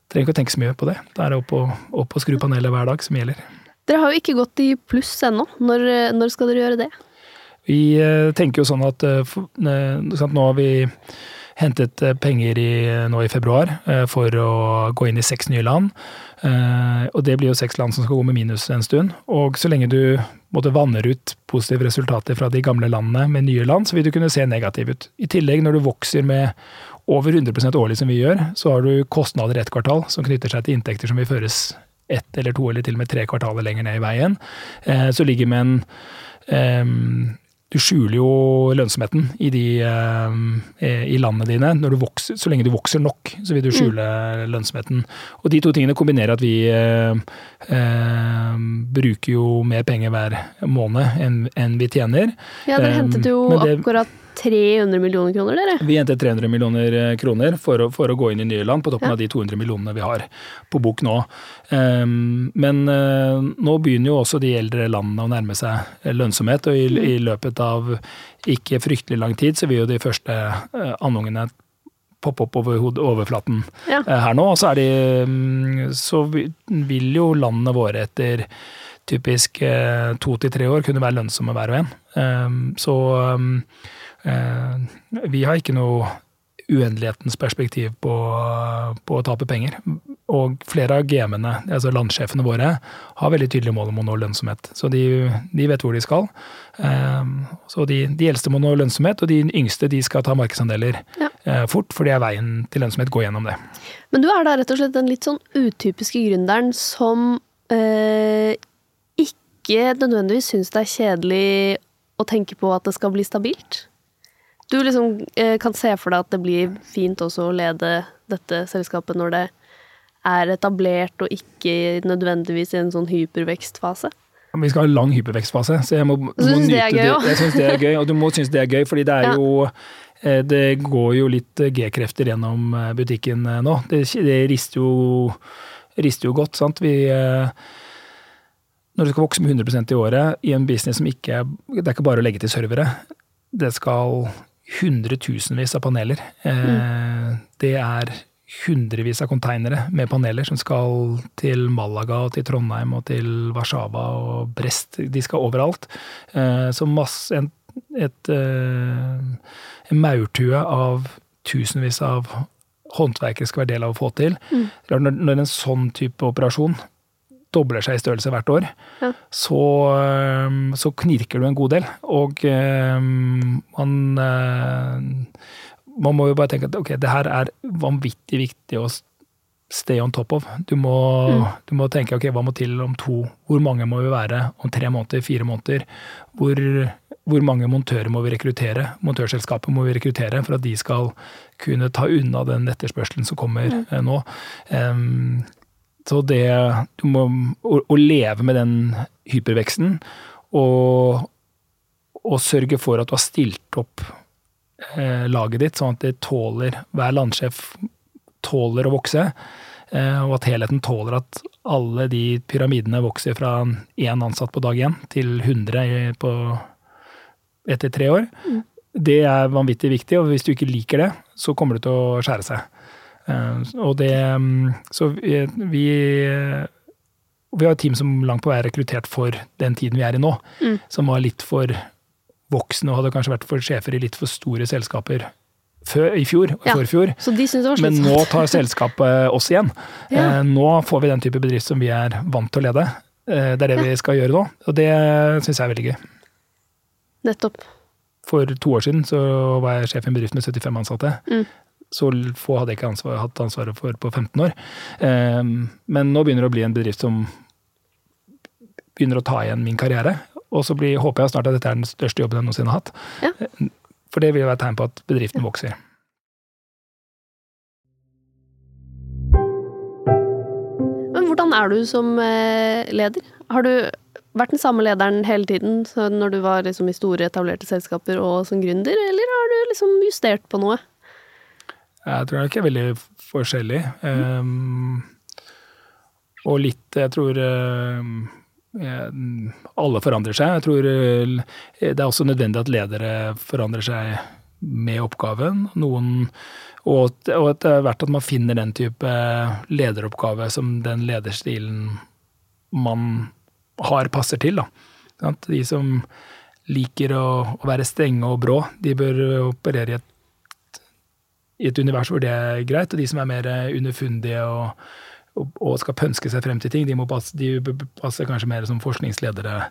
trenger 0.10 0.22
vi 0.22 0.28
ikke 0.28 0.38
å 0.38 0.40
tenke 0.42 0.56
så 0.56 0.64
mye 0.64 0.78
på 0.78 0.90
det. 0.90 1.00
Da 1.18 1.26
er 1.26 1.34
det 1.34 1.42
opp 1.44 1.56
og, 1.58 1.74
opp 2.04 2.16
og 2.18 2.26
skru 2.26 2.38
panelet 2.42 2.74
hver 2.74 2.90
dag 2.90 3.06
som 3.06 3.18
gjelder. 3.18 3.42
Dere 3.90 4.04
har 4.04 4.14
jo 4.14 4.22
ikke 4.22 4.38
gått 4.38 4.62
i 4.62 4.72
pluss 4.78 5.16
ennå. 5.26 5.48
Når, 5.58 5.86
når 6.14 6.34
skal 6.34 6.52
dere 6.52 6.68
gjøre 6.68 6.82
det? 6.86 6.92
Vi 7.70 7.82
eh, 8.02 8.32
tenker 8.38 8.64
jo 8.64 8.70
sånn 8.70 8.86
at 8.88 9.04
eh, 9.06 9.36
eh, 9.66 10.00
nå 10.00 10.46
har 10.46 10.56
vi 10.58 10.70
hentet 11.60 12.02
eh, 12.02 12.16
penger 12.18 12.60
i, 12.62 12.72
nå 13.12 13.24
i 13.24 13.32
februar 13.32 13.80
eh, 13.86 14.06
for 14.10 14.34
å 14.40 14.52
gå 14.96 15.10
inn 15.10 15.20
i 15.20 15.26
seks 15.26 15.52
nye 15.52 15.66
land. 15.66 15.92
Eh, 16.44 17.08
Og 17.14 17.24
det 17.24 17.38
blir 17.38 17.50
jo 17.50 17.58
seks 17.58 17.78
land 17.78 17.94
som 17.94 18.04
skal 18.06 18.16
gå 18.20 18.26
med 18.30 18.36
minus 18.36 18.70
en 18.70 18.84
stund. 18.84 19.12
Og 19.28 19.58
så 19.58 19.70
lenge 19.70 19.90
du 19.90 20.18
måtte 20.54 20.72
vanner 20.74 21.06
ut 21.06 21.36
positive 21.48 21.86
resultater 21.86 22.36
fra 22.36 22.50
de 22.50 22.62
gamle 22.62 22.90
landene 22.90 23.28
med 23.30 23.44
nye 23.44 23.66
land, 23.66 23.88
så 23.88 23.96
vil 23.96 24.04
du 24.08 24.12
kunne 24.12 24.30
se 24.30 24.46
negativ 24.46 24.90
ut. 24.90 25.10
I 25.20 25.28
tillegg, 25.28 25.64
når 25.64 25.74
du 25.74 25.80
vokser 25.80 26.24
med 26.24 26.54
over 27.08 27.32
100% 27.34 27.76
årlig 27.76 27.98
som 27.98 28.08
vi 28.08 28.22
gjør, 28.22 28.52
så 28.56 28.72
har 28.72 28.82
du 28.86 29.04
kostnader 29.06 29.58
ett 29.58 29.72
kvartal 29.74 30.06
som 30.08 30.24
knytter 30.24 30.50
seg 30.50 30.64
til 30.66 30.78
inntekter 30.78 31.10
som 31.10 31.18
vil 31.18 31.26
føres 31.30 31.74
ett 32.10 32.38
eller 32.38 32.54
to 32.54 32.70
eller 32.70 32.82
til 32.82 32.96
og 32.96 33.04
med 33.04 33.10
tre 33.10 33.26
kvartaler 33.30 33.66
lenger 33.66 33.86
ned 33.86 34.00
i 34.00 34.06
veien. 34.06 34.38
Eh, 34.86 35.10
Så 35.12 35.26
ligger 35.26 35.46
med 35.48 35.60
en 35.60 35.86
Ehm, 36.50 37.38
du 37.70 37.78
skjuler 37.78 38.16
jo 38.18 38.30
lønnsomheten 38.74 39.28
i, 39.46 39.52
de, 39.54 39.64
eh, 39.86 41.04
i 41.06 41.20
landene 41.22 41.46
dine. 41.46 41.70
Når 41.78 41.94
du 41.94 41.98
vokser, 42.02 42.38
så 42.42 42.50
lenge 42.50 42.66
du 42.66 42.72
vokser 42.74 43.02
nok, 43.04 43.36
så 43.46 43.54
vil 43.54 43.62
du 43.68 43.70
skjule 43.70 44.06
lønnsomheten. 44.50 45.04
Og 45.44 45.52
de 45.54 45.60
to 45.62 45.74
tingene 45.76 45.94
kombinerer 45.98 46.34
at 46.34 46.42
vi 46.42 46.54
eh, 46.74 47.14
eh, 47.70 48.56
bruker 48.98 49.36
jo 49.36 49.46
mer 49.70 49.86
penger 49.86 50.10
hver 50.16 50.38
måned 50.66 51.22
enn 51.22 51.38
enn 51.56 51.78
vi 51.78 51.92
tjener. 51.94 52.34
Ja, 52.66 52.80
dere 52.82 52.90
Um, 52.90 52.98
hentet 53.04 53.30
jo 53.30 53.44
det- 53.62 53.78
akkurat 53.80 54.08
300 54.40 55.00
millioner 55.04 55.34
kroner, 55.36 55.56
dere. 55.60 55.78
Vi 55.88 55.98
endte 56.00 56.16
300 56.20 56.48
millioner 56.48 56.94
eh, 56.96 57.16
kroner 57.20 57.58
for 57.60 57.82
å, 57.84 57.88
for 57.92 58.10
å 58.12 58.16
gå 58.16 58.30
inn 58.32 58.40
i 58.46 58.48
nye 58.48 58.64
land, 58.68 58.84
på 58.86 58.94
toppen 58.94 59.10
Ja. 59.12 59.18
av 59.18 59.20
de 59.20 59.28
200 59.28 59.58
millionene 59.60 59.94
vi 59.98 60.04
har 60.06 60.24
på 60.72 60.80
bok 60.80 61.02
nå. 61.04 61.18
Um, 61.76 62.52
men 62.56 62.84
uh, 62.90 63.42
nå 63.44 63.76
begynner 63.84 64.14
jo 64.14 64.20
også 64.22 64.40
de 64.42 64.54
eldre 64.60 64.88
landene 64.90 65.26
å 65.28 65.32
nærme 65.36 65.56
seg 65.60 65.84
eh, 66.06 66.16
lønnsomhet, 66.16 66.70
og 66.72 66.78
i, 66.80 66.88
i 67.16 67.18
løpet 67.20 67.60
av 67.64 67.92
ikke 68.48 68.80
fryktelig 68.80 69.20
lang 69.20 69.36
tid 69.38 69.60
så 69.60 69.68
vil 69.68 69.84
jo 69.84 69.90
de 69.92 70.00
første 70.02 70.32
uh, 70.32 70.94
andungene 71.04 71.50
poppe 72.24 72.44
opp 72.48 72.58
over 72.60 72.80
overflaten 73.00 73.62
Ja. 73.92 74.02
uh, 74.08 74.18
her 74.26 74.36
nå. 74.40 74.50
Og 74.54 74.60
så, 74.60 74.72
er 74.74 74.80
de, 74.80 74.90
um, 75.28 75.94
så 75.96 76.24
vi- 76.32 76.50
vil 76.90 77.12
jo 77.16 77.34
landene 77.36 77.76
våre 77.76 78.08
etter 78.08 78.48
typisk 79.10 79.64
to 80.22 80.36
til 80.38 80.52
tre 80.54 80.68
år 80.70 80.84
kunne 80.86 81.02
være 81.02 81.16
lønnsomme 81.18 81.54
hver 81.58 81.72
og 81.74 81.78
en. 81.80 81.88
Ehm, 82.22 82.58
så 82.78 82.94
um, 83.40 83.48
eh, 83.58 83.88
vi 84.24 85.44
har 85.48 85.60
ikke 85.60 85.76
noe 85.78 86.08
uendelighetens 86.70 87.34
perspektiv 87.42 87.96
på, 88.04 88.12
på 89.10 89.16
å 89.18 89.24
tape 89.26 89.48
penger. 89.50 89.80
Og 90.30 90.60
flere 90.70 91.00
av 91.00 91.08
GM-ene, 91.10 91.56
altså 91.66 91.90
landsjefene 91.96 92.46
våre, 92.46 92.76
har 93.18 93.32
veldig 93.34 93.48
tydelige 93.50 93.74
mål 93.74 93.90
om 93.90 94.04
å 94.04 94.06
nå 94.06 94.18
lønnsomhet. 94.22 94.70
Så 94.78 94.86
de, 94.94 95.02
de 95.50 95.66
vet 95.72 95.82
hvor 95.82 95.98
de 95.98 96.04
skal. 96.06 96.28
Ehm, 96.86 97.48
Så 97.74 97.88
de, 97.90 98.04
de 98.14 98.30
eldste 98.30 98.54
må 98.54 98.62
nå 98.62 98.76
lønnsomhet, 98.78 99.24
og 99.26 99.32
de 99.34 99.40
yngste 99.58 99.90
de 99.90 100.04
skal 100.06 100.22
ta 100.28 100.38
markedsandeler 100.38 101.02
Ja. 101.18 101.32
eh, 101.50 101.66
fort, 101.74 101.90
for 101.98 102.06
det 102.06 102.14
er 102.14 102.22
veien 102.22 102.54
til 102.70 102.86
lønnsomhet. 102.86 103.10
Gå 103.10 103.26
gjennom 103.26 103.50
det. 103.50 103.58
Men 104.14 104.22
du 104.22 104.30
er 104.30 104.46
da 104.46 104.54
rett 104.62 104.70
og 104.70 104.78
slett 104.84 104.94
den 104.94 105.10
litt 105.10 105.26
sånn 105.26 105.42
utypiske 105.58 106.22
gründeren 106.30 106.70
som 106.78 107.40
eh, 107.74 108.54
ikke 109.18 109.96
nødvendigvis 109.98 110.54
syns 110.54 110.70
det 110.78 110.86
er 110.86 110.94
kjedelig 110.94 111.50
å 112.22 112.30
tenke 112.30 112.54
på 112.62 112.70
at 112.78 112.86
det 112.86 112.94
skal 112.94 113.10
bli 113.18 113.26
stabilt. 113.26 113.88
Du 114.70 114.78
liksom 114.86 115.20
eh, 115.36 115.58
kan 115.62 115.74
se 115.74 115.96
for 115.98 116.14
deg 116.14 116.26
at 116.26 116.32
det 116.36 116.40
blir 116.44 116.74
fint 116.86 117.22
også 117.26 117.48
å 117.50 117.56
lede 117.56 118.04
dette 118.30 118.64
selskapet 118.70 119.18
når 119.18 119.32
det 119.34 119.46
er 120.30 120.52
etablert 120.54 121.24
og 121.26 121.32
ikke 121.34 122.02
nødvendigvis 122.06 122.76
i 122.76 122.82
en 122.84 122.92
sånn 122.94 123.08
hypervekstfase. 123.10 124.12
Vi 124.60 124.70
skal 124.70 124.82
ha 124.84 124.90
en 124.90 124.94
lang 124.98 125.12
hypervekstfase, 125.14 125.80
så 125.86 125.96
jeg 126.00 126.06
må, 126.10 126.16
må 126.20 126.34
synes 126.38 126.68
det 126.70 126.80
er 126.82 126.94
gøy 126.94 127.02
det. 127.06 127.30
Jeg 127.30 127.38
syns 127.40 127.58
det 127.58 127.66
er 127.70 127.82
gøy, 127.82 127.96
og 128.02 128.08
du 128.10 128.14
må 128.18 128.30
synes 128.34 128.50
det 128.54 128.62
er 128.64 128.70
gøy, 128.72 128.86
fordi 128.90 129.04
det 129.08 129.14
er 129.16 129.28
Ja. 129.30 129.34
jo 129.38 129.50
eh, 130.22 130.42
Det 130.44 130.64
går 130.84 131.12
jo 131.20 131.28
litt 131.32 131.60
eh, 131.64 131.70
G-krefter 131.74 132.26
gjennom 132.34 132.74
butikken 132.98 133.46
nå. 133.66 133.76
Det, 133.90 134.04
det 134.26 134.40
rister, 134.52 134.82
jo, 134.82 135.30
rister 136.02 136.30
jo 136.30 136.34
godt, 136.34 136.58
sant. 136.60 136.82
Vi 136.82 136.94
Når 138.98 139.06
du 139.06 139.12
skal 139.14 139.24
vokse 139.24 139.42
med 139.42 139.56
100% 139.56 139.94
i 139.94 139.96
året 139.98 140.36
i 140.44 140.54
en 140.58 140.66
business 140.68 140.98
som 141.00 141.08
ikke 141.08 141.40
er 141.42 141.46
Det 141.80 141.88
er 141.88 141.94
ikke 141.96 142.04
bare 142.10 142.20
å 142.22 142.26
legge 142.26 142.42
til 142.44 142.52
servere. 142.52 142.86
Det 143.54 143.72
skal 143.74 144.28
hundretusenvis 144.78 145.76
av 145.76 145.82
paneler. 145.86 146.22
Mm. 146.44 147.38
Det 147.62 147.76
er 147.82 148.12
hundrevis 148.66 149.22
av 149.22 149.30
konteinere 149.30 149.86
med 149.94 150.10
paneler 150.10 150.48
som 150.48 150.58
skal 150.58 151.20
til 151.40 151.68
Malaga 151.74 152.24
og 152.26 152.34
til 152.34 152.46
Trondheim 152.48 152.96
og 152.98 153.06
til 153.10 153.52
Warszawa 153.56 154.06
og 154.18 154.54
Brest. 154.58 155.02
De 155.14 155.22
skal 155.22 155.46
overalt. 155.46 155.88
Eh, 156.34 156.70
Så 156.74 156.88
masse, 156.90 157.36
en, 157.36 157.52
et, 157.98 158.30
eh, 158.30 159.20
en 159.92 160.02
maurtue 160.02 160.58
av 160.58 161.08
tusenvis 161.46 162.02
av 162.02 162.28
håndverkere 162.98 163.48
skal 163.48 163.66
være 163.66 163.74
del 163.76 163.84
av 163.86 163.94
å 163.94 164.00
få 164.00 164.14
til. 164.16 164.38
Mm. 164.52 164.70
når 164.90 165.40
en 165.40 165.46
sånn 165.46 165.92
type 165.94 166.26
operasjon 166.26 166.76
dobler 167.56 167.82
seg 167.86 167.98
i 167.98 168.02
størrelse 168.04 168.30
hvert 168.34 168.50
år, 168.54 168.68
Ja. 169.02 169.12
så, 169.34 169.60
så 170.78 170.92
knirker 171.02 171.40
du 171.42 171.48
en 171.50 171.58
god 171.58 171.72
del. 171.78 171.86
Og 172.04 172.44
man 173.78 173.94
eh, 174.24 175.00
Man 176.00 176.16
må 176.16 176.30
jo 176.30 176.36
bare 176.38 176.48
tenke 176.54 176.70
at 176.70 176.76
ok, 176.80 176.94
det 177.02 177.10
her 177.12 177.28
er 177.28 177.50
vanvittig 177.64 178.38
viktig 178.46 178.78
å 178.80 178.86
stay 179.70 180.00
on 180.02 180.12
top 180.16 180.32
of. 180.34 180.46
Du 180.70 180.76
må, 180.80 180.94
du 181.68 181.76
må 181.76 181.90
tenke 181.92 182.16
ok, 182.16 182.30
hva 182.34 182.42
må 182.46 182.54
til 182.58 182.80
om 182.82 182.96
to 182.98 183.26
Hvor 183.50 183.60
mange 183.62 183.86
må 183.86 184.00
vi 184.02 184.10
være 184.14 184.40
om 184.64 184.72
tre 184.74 184.90
måneder, 184.90 185.22
fire 185.26 185.46
måneder? 185.46 185.84
Hvor, 186.40 186.62
hvor 187.30 187.44
mange 187.46 187.68
montører 187.70 188.10
må 188.10 188.24
vi 188.26 188.32
rekruttere? 188.34 188.94
Montørselskapet 189.06 189.74
må 189.76 189.84
vi 189.86 189.94
rekruttere 190.00 190.40
for 190.46 190.56
at 190.58 190.64
de 190.66 190.74
skal 190.80 191.12
kunne 191.62 191.92
ta 191.94 192.08
unna 192.08 192.46
den 192.48 192.66
etterspørselen 192.72 193.28
som 193.28 193.38
kommer 193.38 193.68
eh, 193.84 194.00
nå. 194.02 194.22
Em, 194.74 195.44
så 196.10 196.24
det 196.26 196.48
du 197.00 197.06
må, 197.12 197.28
å, 197.62 197.82
å 197.86 198.00
leve 198.00 198.46
med 198.46 198.58
den 198.58 198.74
hyperveksten 199.30 200.00
og, 200.58 201.30
og 202.24 202.42
sørge 202.42 202.80
for 202.82 203.02
at 203.02 203.10
du 203.10 203.16
har 203.16 203.22
stilt 203.22 203.80
opp 203.80 204.04
eh, 204.96 205.28
laget 205.30 205.64
ditt, 205.64 205.80
sånn 205.80 205.98
at 205.98 206.06
det 206.08 206.18
tåler 206.26 206.82
Hver 206.96 207.14
landsjef 207.14 207.62
tåler 208.46 208.88
å 208.88 208.94
vokse. 208.94 209.26
Eh, 209.92 210.20
og 210.24 210.38
at 210.38 210.48
helheten 210.50 210.82
tåler 210.86 211.20
at 211.20 211.42
alle 211.70 212.08
de 212.12 212.40
pyramidene 212.50 213.02
vokser 213.04 213.36
fra 213.38 213.60
én 213.66 214.26
ansatt 214.26 214.54
på 214.54 214.64
dag 214.64 214.80
én 214.80 214.96
til 215.12 215.40
100 215.42 216.16
på, 216.22 216.34
etter 217.70 217.94
tre 217.94 218.10
år. 218.14 218.28
Mm. 218.46 218.62
Det 219.10 219.20
er 219.28 219.54
vanvittig 219.54 219.92
viktig, 219.94 220.18
og 220.20 220.32
hvis 220.32 220.46
du 220.46 220.54
ikke 220.54 220.70
liker 220.70 221.04
det, 221.04 221.10
så 221.38 221.54
kommer 221.58 221.78
det 221.78 221.86
til 221.86 221.98
å 221.98 222.22
skjære 222.26 222.48
seg. 222.48 222.79
Eh, 223.30 223.78
og 223.78 223.96
det 224.02 224.12
mm, 224.14 224.74
Så 224.96 225.12
vi, 225.14 225.38
vi 225.70 225.86
har 227.66 227.72
et 227.72 227.82
team 227.82 227.98
som 227.98 228.20
langt 228.28 228.44
på 228.46 228.52
vei 228.52 228.60
er 228.60 228.70
rekruttert 228.70 229.10
for 229.10 229.36
den 229.62 229.78
tiden 229.78 230.00
vi 230.00 230.06
er 230.08 230.18
i 230.18 230.22
nå. 230.22 230.36
Mm. 230.62 230.80
Som 230.92 231.12
var 231.12 231.24
litt 231.24 231.46
for 231.46 231.72
voksne 232.54 232.92
og 232.92 233.02
hadde 233.02 233.14
kanskje 233.14 233.36
vært 233.36 233.46
for 233.50 233.62
sjefer 233.64 233.96
i 233.96 234.02
litt 234.02 234.18
for 234.18 234.30
store 234.30 234.66
selskaper 234.70 235.28
før, 235.88 236.14
i 236.18 236.26
fjor 236.28 236.56
og 236.58 236.68
ja, 236.68 236.76
forfjor. 236.78 237.14
Men 237.84 238.02
nå 238.04 238.24
tar 238.32 238.50
selskapet 238.52 239.30
oss 239.36 239.50
igjen. 239.54 239.72
Ja. 240.10 240.40
Eh, 240.40 240.42
nå 240.48 240.70
får 240.88 241.06
vi 241.06 241.14
den 241.14 241.26
type 241.26 241.42
bedrift 241.42 241.70
som 241.70 241.82
vi 241.82 241.92
er 241.94 242.20
vant 242.26 242.52
til 242.54 242.64
å 242.64 242.70
lede. 242.70 242.86
Eh, 243.30 243.54
det 243.56 243.68
er 243.68 243.74
det 243.74 243.80
ja. 243.80 243.88
vi 243.90 243.98
skal 244.02 244.20
gjøre 244.20 244.36
nå, 244.36 244.46
og 244.66 244.78
det 244.78 244.90
syns 245.46 245.56
jeg 245.56 245.66
er 245.66 245.74
veldig 245.74 245.88
gøy. 245.90 245.98
Nettopp. 247.30 247.60
For 248.30 248.50
to 248.62 248.76
år 248.78 248.86
siden 248.86 249.02
så 249.08 249.20
var 249.64 249.80
jeg 249.80 249.94
sjef 249.94 250.06
i 250.06 250.12
en 250.12 250.18
bedrift 250.18 250.38
med 250.38 250.46
75 250.46 250.80
ansatte. 250.84 251.16
Mm. 251.30 251.48
Så 251.94 252.12
få 252.38 252.60
hadde 252.60 252.74
jeg 252.74 252.80
ikke 252.80 252.92
ansvar, 252.92 253.18
hatt 253.18 253.40
ansvaret 253.42 253.78
for 253.78 253.96
på 253.98 254.12
15 254.12 254.44
år. 254.46 254.56
Eh, 255.02 255.42
men 255.42 256.14
nå 256.14 256.24
begynner 256.26 256.46
det 256.46 256.52
å 256.52 256.56
bli 256.58 256.66
en 256.68 256.76
bedrift 256.76 257.06
som 257.06 257.24
begynner 259.00 259.22
å 259.22 259.26
ta 259.26 259.42
igjen 259.46 259.64
min 259.66 259.80
karriere. 259.80 260.18
Og 260.50 260.66
så 260.66 260.76
blir, 260.78 260.98
håper 261.02 261.26
jeg 261.26 261.36
snart 261.36 261.50
at 261.50 261.58
dette 261.58 261.70
er 261.72 261.78
den 261.78 261.88
største 261.88 262.24
jobben 262.24 262.42
jeg 262.42 262.48
noensinne 262.48 262.74
har 262.74 262.82
hatt. 262.82 262.92
Ja. 263.24 263.70
For 264.10 264.24
det 264.24 264.34
vil 264.34 264.48
være 264.48 264.58
et 264.58 264.64
tegn 264.66 264.78
på 264.80 264.90
at 264.90 265.04
bedriften 265.10 265.46
vokser. 265.46 265.78
Men 271.14 271.30
hvordan 271.30 271.54
er 271.58 271.74
du 271.74 271.80
som 271.90 272.16
eh, 272.22 272.90
leder? 272.94 273.26
Har 273.54 273.66
du 273.66 273.74
vært 274.38 274.54
den 274.54 274.62
samme 274.62 274.86
lederen 274.86 275.24
hele 275.26 275.46
tiden 275.50 275.84
når 275.96 276.34
du 276.34 276.40
var 276.46 276.66
liksom 276.66 276.90
i 276.90 276.96
store, 276.98 277.30
etablerte 277.30 277.70
selskaper 277.70 278.22
og 278.22 278.46
som 278.50 278.62
gründer, 278.62 278.98
eller 279.10 279.34
har 279.36 279.52
du 279.54 279.58
liksom 279.72 279.96
justert 280.06 280.46
på 280.50 280.62
noe? 280.62 280.78
Jeg 282.08 282.28
tror 282.30 282.40
det 282.40 282.60
er 282.60 282.68
veldig 282.70 282.86
forskjellig. 283.30 283.80
Mm. 284.04 284.20
Um, 284.40 285.02
og 286.48 286.62
litt 286.64 286.96
Jeg 286.96 287.12
tror 287.12 287.38
um, 287.38 288.30
alle 288.80 290.02
forandrer 290.04 290.38
seg. 290.38 290.56
Jeg 290.58 290.66
tror 290.68 290.88
eh, 290.88 291.38
det 291.82 291.98
er 291.98 292.06
også 292.06 292.28
nødvendig 292.28 292.62
at 292.62 292.72
ledere 292.72 293.14
forandrer 293.40 293.86
seg 293.86 294.14
med 294.60 295.02
oppgaven. 295.02 295.68
Noen, 295.80 296.28
og, 296.86 297.30
og 297.34 297.50
det 297.64 297.76
hvert 297.86 298.06
at 298.06 298.14
man 298.14 298.24
finner 298.26 298.60
den 298.60 298.74
type 298.78 299.14
lederoppgave 299.72 300.50
som 300.54 300.80
den 300.86 301.06
lederstilen 301.10 301.98
man 302.70 303.30
har, 303.82 304.12
passer 304.14 304.38
til. 304.42 304.60
Da. 304.60 305.34
De 305.48 305.64
som 305.66 305.98
liker 306.70 307.16
å, 307.18 307.26
være 307.66 307.88
strenge 307.88 308.28
og 308.28 308.42
brå, 308.44 308.60
de 308.84 308.94
bør 308.98 309.22
operere 309.48 309.96
i 309.96 309.98
et, 309.98 310.09
i 311.60 311.70
et 311.70 311.80
univers 311.80 312.10
hvor 312.12 312.24
det 312.24 312.32
er 312.32 312.66
greit. 312.68 312.94
Og 312.94 313.02
de 313.02 313.08
som 313.10 313.22
er 313.22 313.30
mer 313.30 313.54
underfundige 313.76 314.44
og 314.48 314.74
og 315.40 315.78
skal 315.80 315.96
pønske 315.98 316.30
seg 316.32 316.44
frem 316.44 316.60
til 316.62 316.72
ting. 316.74 316.88
De, 316.88 316.96
må 316.98 317.06
passe, 317.08 317.36
de 317.38 317.60
passer 318.02 318.28
kanskje 318.28 318.50
mer 318.50 318.66
som 318.68 318.82
forskningsledere. 318.84 319.70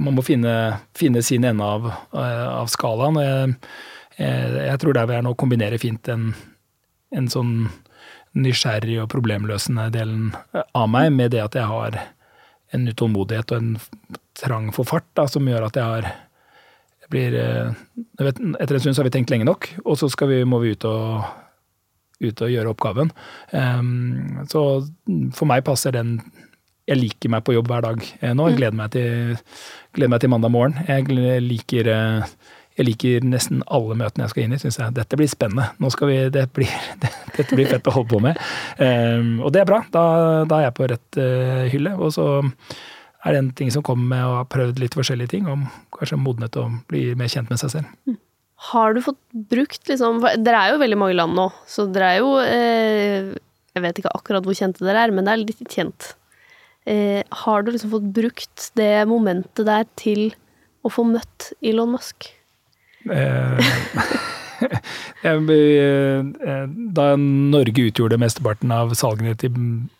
Man 0.00 0.16
må 0.16 0.24
finne, 0.26 0.80
finne 0.96 1.22
sin 1.22 1.46
ende 1.46 1.64
av, 1.64 1.86
eh, 2.16 2.46
av 2.48 2.70
skalaen. 2.72 3.20
Jeg, 3.20 3.54
jeg, 4.18 4.80
tror 4.82 4.96
der 4.96 5.08
vi 5.10 5.18
er 5.18 5.26
nå, 5.26 5.34
kombinerer 5.38 5.78
fint 5.82 6.10
en, 6.12 6.32
en 7.14 7.30
sånn 7.30 7.54
nysgjerrig 8.34 8.98
og 9.04 9.10
problemløsende 9.12 9.86
delen 9.94 10.32
av 10.74 10.88
meg 10.90 11.12
med 11.14 11.34
det 11.34 11.44
at 11.44 11.58
jeg 11.58 11.70
har 11.70 12.00
en 12.74 12.88
utålmodighet 12.90 13.54
og 13.54 13.60
en 13.60 13.76
trang 14.34 14.72
for 14.74 14.88
fart 14.88 15.06
da, 15.14 15.28
som 15.30 15.46
gjør 15.46 15.68
at 15.68 15.78
jeg 15.78 15.86
har 15.86 16.08
jeg 17.04 17.12
blir, 17.12 17.34
jeg 17.36 18.26
vet, 18.26 18.38
Etter 18.58 18.78
en 18.78 18.82
stund 18.82 18.96
så 18.96 19.02
har 19.02 19.10
vi 19.10 19.14
tenkt 19.18 19.32
lenge 19.32 19.44
nok, 19.44 19.68
og 19.84 19.98
så 20.00 20.08
vi, 20.24 20.38
må 20.48 20.62
vi 20.62 20.72
ut 20.72 20.86
og 20.88 21.24
ut 22.22 22.42
og 22.44 22.52
gjøre 22.52 22.72
oppgaven. 22.72 23.12
Um, 23.52 24.42
så 24.50 24.64
for 25.36 25.50
meg 25.50 25.64
passer 25.66 25.94
den 25.94 26.18
Jeg 26.84 27.00
liker 27.00 27.30
meg 27.32 27.46
på 27.46 27.54
jobb 27.54 27.70
hver 27.70 27.80
dag 27.80 27.96
nå. 27.96 28.10
Jeg 28.20 28.36
mm. 28.36 28.58
gleder 28.58 28.76
meg 28.76 28.90
til, 28.92 29.38
gleder 29.96 30.10
meg 30.12 30.20
til 30.20 30.30
mandag 30.34 30.50
morgen. 30.52 30.74
Jeg 30.84 31.06
liker, 31.40 31.88
jeg 32.76 32.84
liker 32.84 33.24
nesten 33.24 33.62
alle 33.72 33.96
møtene 33.96 34.26
jeg 34.26 34.34
skal 34.34 34.42
inn 34.44 34.52
i. 34.52 34.58
Synes 34.60 34.76
jeg 34.82 34.96
dette 34.98 35.16
blir 35.16 35.30
spennende. 35.32 35.70
Vi, 35.80 36.18
det 36.34 36.42
blir, 36.52 36.74
det, 37.00 37.12
dette 37.38 37.56
blir 37.56 37.70
fett 37.72 37.88
å 37.88 37.94
holde 37.94 38.12
på 38.12 38.20
med. 38.26 38.42
Um, 38.76 39.38
og 39.40 39.54
det 39.56 39.62
er 39.62 39.70
bra. 39.70 39.80
Da, 39.94 40.04
da, 40.44 40.58
er 40.58 40.68
jeg 40.68 40.76
på 40.76 40.90
rett 40.92 41.20
uh, 41.22 41.64
hylle. 41.72 41.94
Og 41.96 42.12
så 42.18 42.28
er 43.24 43.32
det 43.32 43.40
en 43.40 43.52
ting 43.56 43.70
som 43.72 43.84
kommer 43.84 44.10
med 44.10 44.26
å 44.26 44.36
ha 44.38 44.44
prøvd 44.48 44.80
litt 44.82 44.96
forskjellige 44.96 45.32
ting, 45.32 45.48
om 45.48 45.64
kanskje 45.96 46.20
modnet 46.20 46.58
og 46.60 46.76
bli 46.90 47.06
mer 47.18 47.30
kjent 47.32 47.50
med 47.52 47.60
seg 47.62 47.72
selv. 47.76 47.94
Mm. 48.08 48.18
Har 48.70 48.94
du 48.94 49.00
fått 49.04 49.18
brukt 49.50 49.88
liksom 49.90 50.22
Dere 50.22 50.60
er 50.60 50.72
jo 50.72 50.80
veldig 50.80 50.96
mange 50.96 51.16
land 51.18 51.34
nå, 51.36 51.48
så 51.68 51.84
dere 51.90 52.12
er 52.14 52.20
jo 52.22 52.28
eh, 52.40 53.32
Jeg 53.74 53.82
vet 53.84 53.98
ikke 54.00 54.12
akkurat 54.14 54.46
hvor 54.46 54.56
kjente 54.56 54.86
dere 54.86 55.02
er, 55.04 55.12
men 55.12 55.26
det 55.26 55.34
er 55.34 55.42
litt 55.42 55.74
kjent. 55.74 56.14
Eh, 56.86 57.20
har 57.44 57.64
du 57.64 57.72
liksom 57.72 57.92
fått 57.96 58.08
brukt 58.16 58.70
det 58.78 58.92
momentet 59.10 59.66
der 59.66 59.88
til 60.00 60.28
å 60.84 60.92
få 60.92 61.06
møtt 61.08 61.50
Elon 61.64 61.96
Musk? 61.96 62.28
Eh, 63.10 63.74
da 66.98 67.06
Norge 67.16 67.86
utgjorde 67.88 68.18
mesteparten 68.20 68.72
av 68.74 68.94
salgene 68.98 69.34
til, 69.40 69.54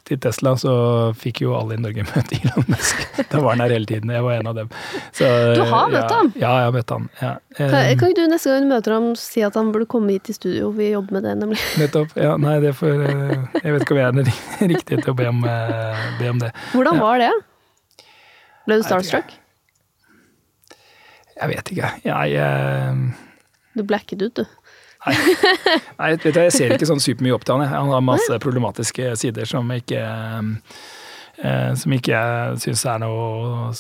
til, 0.09 0.21
Tesla, 0.25 0.55
så 0.61 0.75
fikk 1.19 1.43
jo 1.45 1.55
alle 1.59 1.79
i 1.79 1.83
Norge 1.83 2.07
møte 2.11 2.41
Elon 2.41 2.67
Musk. 2.71 3.05
Da 3.31 3.41
var 3.41 3.55
han 3.55 3.65
her 3.65 3.77
hele 3.77 3.91
tiden. 3.91 4.13
Jeg 4.15 4.27
var 4.27 4.39
en 4.39 4.51
av 4.53 4.59
dem. 4.59 4.73
Så, 5.13 5.31
du 5.55 5.63
har 5.63 5.93
møtt 5.93 6.03
ja, 6.03 6.17
ham? 6.17 6.33
Ja, 6.37 6.53
jeg 6.63 6.69
har 6.69 6.77
møtt 6.79 6.97
ham. 6.97 7.09
Ja. 7.21 7.33
Kan, 7.59 7.71
kan 7.71 8.11
ikke 8.11 8.19
du 8.19 8.27
neste 8.33 8.51
gang 8.51 8.67
du 8.67 8.75
møter 8.75 8.97
ham 8.97 9.07
si 9.19 9.45
at 9.47 9.59
han 9.59 9.71
burde 9.75 9.89
komme 9.91 10.17
hit 10.17 10.31
i 10.31 10.37
studio? 10.37 10.73
Vi 10.75 10.91
jobber 10.93 11.19
med 11.19 11.29
det, 11.29 11.37
nemlig. 11.43 11.63
Nettopp. 11.83 12.17
Ja, 12.21 12.35
nei, 12.41 12.59
det 12.65 12.75
får 12.79 13.07
eh, 13.09 13.39
Jeg 13.61 13.77
vet 13.77 13.87
ikke 13.87 13.97
om 13.97 14.03
jeg 14.03 14.09
er 14.09 14.19
den 14.19 14.75
riktige 14.75 15.01
til 15.01 15.15
å 15.15 15.19
be 15.19 15.31
om, 15.31 15.43
eh, 15.49 16.05
be 16.21 16.35
om 16.35 16.43
det. 16.43 16.53
Hvordan 16.75 17.03
var 17.03 17.23
det? 17.23 17.33
Ble 18.65 18.81
du 18.81 18.87
starstruck? 18.87 19.35
Jeg 21.35 21.51
vet 21.51 21.71
ikke. 21.75 21.89
Jeg, 22.05 22.35
jeg 22.35 23.15
Du 23.75 23.85
blacket 23.87 24.23
ut, 24.23 24.41
du. 24.41 24.45
Nei, 25.05 25.15
Nei 25.99 26.11
vet 26.15 26.25
du, 26.25 26.41
jeg 26.47 26.55
ser 26.55 26.75
ikke 26.75 26.89
sånn 26.89 27.03
supermye 27.03 27.37
opp 27.37 27.45
til 27.45 27.59
han. 27.59 27.69
Han 27.73 27.93
har 27.93 28.05
masse 28.05 28.41
problematiske 28.43 29.13
sider 29.21 29.49
som 29.49 29.69
ikke 29.75 30.01
eh, 30.01 31.73
Som 31.81 31.97
ikke 31.97 32.15
jeg 32.15 32.61
syns 32.65 32.85
er 32.89 33.03
noe 33.05 33.73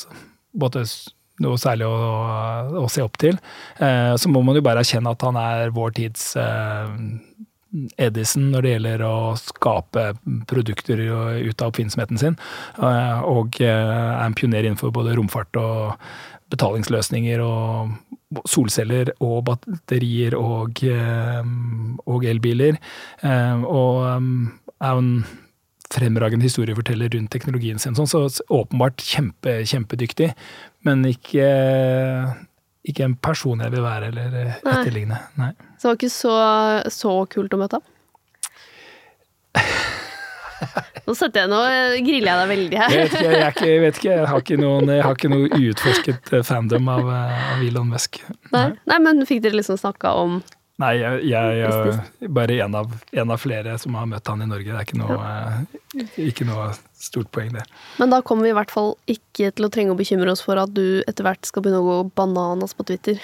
både 0.54 0.84
noe 1.42 1.58
særlig 1.58 1.86
å, 1.88 1.94
å, 2.78 2.86
se 2.92 3.02
opp 3.02 3.16
til. 3.18 3.38
Eh, 3.82 4.12
så 4.20 4.30
må 4.30 4.42
man 4.46 4.54
jo 4.54 4.62
bare 4.62 4.84
erkjenne 4.84 5.10
at 5.14 5.24
han 5.26 5.38
er 5.40 5.72
vår 5.74 5.96
tids 5.96 6.28
eh, 6.38 6.92
Edison 7.98 8.50
når 8.52 8.64
det 8.64 8.74
gjelder 8.74 9.04
å 9.08 9.16
skape 9.40 10.06
produkter 10.50 11.00
ut 11.00 11.62
av 11.62 11.72
oppfinnsomheten 11.72 12.20
sin. 12.20 12.38
Og 12.78 13.58
er 13.60 14.22
en 14.24 14.36
pioner 14.38 14.66
innenfor 14.66 14.94
både 14.94 15.16
romfart 15.18 15.58
og 15.58 15.96
betalingsløsninger 16.54 17.42
og 17.42 17.94
solceller 18.50 19.12
og 19.22 19.44
batterier 19.48 20.36
og, 20.38 20.82
eh, 20.86 21.42
og 22.10 22.26
elbiler. 22.28 22.78
Eh, 23.22 23.64
og 23.64 24.04
eh, 24.08 24.30
er 24.84 25.00
en 25.00 25.12
fremragende 25.94 26.48
historieforteller 26.48 27.12
rundt 27.14 27.30
teknologien 27.30 27.78
sin, 27.78 27.94
sånn, 27.94 28.08
så 28.10 28.26
åpenbart 28.52 29.04
kjempe, 29.04 29.60
kjempedyktig, 29.68 30.32
men 30.88 31.04
ikke, 31.06 31.46
ikke 32.88 33.04
en 33.06 33.14
person 33.22 33.62
jeg 33.62 33.74
vil 33.76 33.84
være 33.84 34.08
eller 34.10 34.38
etterligne. 34.56 35.20
Nei. 35.38 35.52
Så 35.84 35.90
det 35.90 35.92
var 35.92 35.98
ikke 35.98 36.14
så, 36.14 36.34
så 36.88 37.10
kult 37.28 37.52
å 37.52 37.58
møte 37.60 37.76
ham? 37.76 37.84
Nå 41.04 41.12
setter 41.12 41.42
jeg 41.42 41.50
nå 41.52 41.58
griller 42.06 42.30
jeg 42.30 42.38
deg 42.40 42.48
veldig 42.54 42.78
her. 42.80 42.94
Jeg 42.94 43.02
vet 43.02 43.12
ikke, 43.12 43.34
jeg, 43.34 43.50
ikke, 43.52 43.66
jeg, 43.68 43.82
vet 43.82 44.00
ikke, 44.00 44.14
jeg 44.14 44.30
har 44.30 44.44
ikke 44.46 44.56
noen 44.62 44.92
jeg 44.94 45.04
har 45.04 45.18
ikke 45.18 45.30
noe 45.34 45.50
uutforsket 45.58 46.32
eh, 46.38 46.44
fandom 46.48 46.88
av, 46.88 47.12
eh, 47.12 47.44
av 47.52 47.68
Elon 47.68 47.92
Musk. 47.92 48.22
Nei. 48.56 48.64
Nei, 48.88 48.98
men 49.04 49.20
fikk 49.28 49.44
dere 49.44 49.60
liksom 49.60 49.76
snakka 49.76 50.14
om 50.24 50.40
Nei, 50.80 50.94
jeg, 51.04 51.68
er 51.68 52.00
bare 52.32 52.56
en 52.64 52.80
av, 52.80 52.96
en 53.12 53.36
av, 53.36 53.44
flere 53.44 53.76
som 53.78 54.00
har 54.00 54.08
møtt 54.08 54.32
han 54.32 54.40
i 54.42 54.48
Norge. 54.48 54.72
Det 54.72 54.80
er 54.80 54.88
ikke 54.88 55.02
noe, 55.04 55.20
ja. 55.20 55.60
Eh, 56.00 56.16
ikke 56.32 56.48
noe 56.48 56.72
stort 56.96 57.28
poeng, 57.36 57.52
det. 57.60 57.68
Men 58.00 58.16
da 58.16 58.24
kommer 58.24 58.48
vi 58.48 58.54
i 58.54 58.56
hvert 58.56 58.72
fall 58.72 58.94
ikke 59.04 59.52
til 59.52 59.68
å 59.68 59.70
trenge 59.76 59.92
å 59.92 60.00
bekymre 60.00 60.32
oss 60.32 60.42
for 60.48 60.56
at 60.64 60.72
du 60.72 61.04
etter 61.04 61.28
hvert 61.28 61.44
skal 61.44 61.62
begynne 61.62 61.84
å 61.84 61.90
gå 61.92 62.00
bananas 62.16 62.72
på 62.72 62.88
Twitter. 62.88 63.20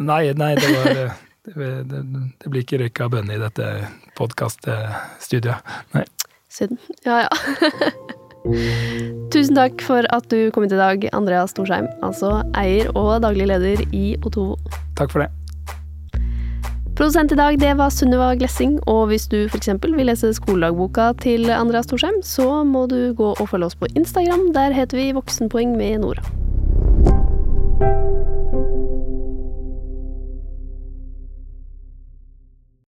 Nei, 0.00 0.32
nei, 0.32 0.54
det 0.56 0.70
var 0.72 0.94
det, 1.44 1.66
det, 1.90 2.00
det 2.40 2.52
blir 2.52 2.64
ikke 2.64 2.80
røyka 2.80 3.08
bønne 3.12 3.36
i 3.36 3.42
dette 3.42 3.66
podkaststudioet. 4.18 5.76
Nei. 5.96 6.06
Synd. 6.50 6.80
Ja, 7.06 7.26
ja. 7.26 7.30
Tusen 9.30 9.58
takk 9.58 9.82
for 9.84 10.06
at 10.14 10.30
du 10.32 10.48
kom 10.54 10.64
hit 10.64 10.72
i 10.72 10.80
dag, 10.80 11.04
Andreas 11.16 11.52
Storsheim, 11.52 11.86
altså 12.02 12.40
eier 12.56 12.88
og 12.96 13.20
daglig 13.22 13.50
leder 13.50 13.84
i 13.92 14.16
Otovo. 14.24 14.56
Takk 14.98 15.12
for 15.12 15.26
det. 15.26 15.28
Produsent 16.96 17.32
i 17.32 17.38
dag 17.38 17.56
det 17.60 17.70
var 17.78 17.92
Sunniva 17.92 18.32
Glessing, 18.36 18.78
og 18.90 19.06
hvis 19.12 19.28
du 19.30 19.38
f.eks. 19.46 19.70
vil 19.84 20.08
lese 20.08 20.32
skoledagboka 20.36 21.12
til 21.22 21.48
Andreas 21.52 21.88
Thorsheim, 21.92 22.18
så 22.24 22.64
må 22.64 22.86
du 22.90 23.12
gå 23.16 23.34
og 23.36 23.48
følge 23.52 23.70
oss 23.70 23.78
på 23.78 23.88
Instagram. 23.94 24.50
Der 24.56 24.76
heter 24.76 25.00
vi 25.00 25.12
Voksenpoeng 25.16 25.76
med 25.76 26.00
Nora. 26.04 26.24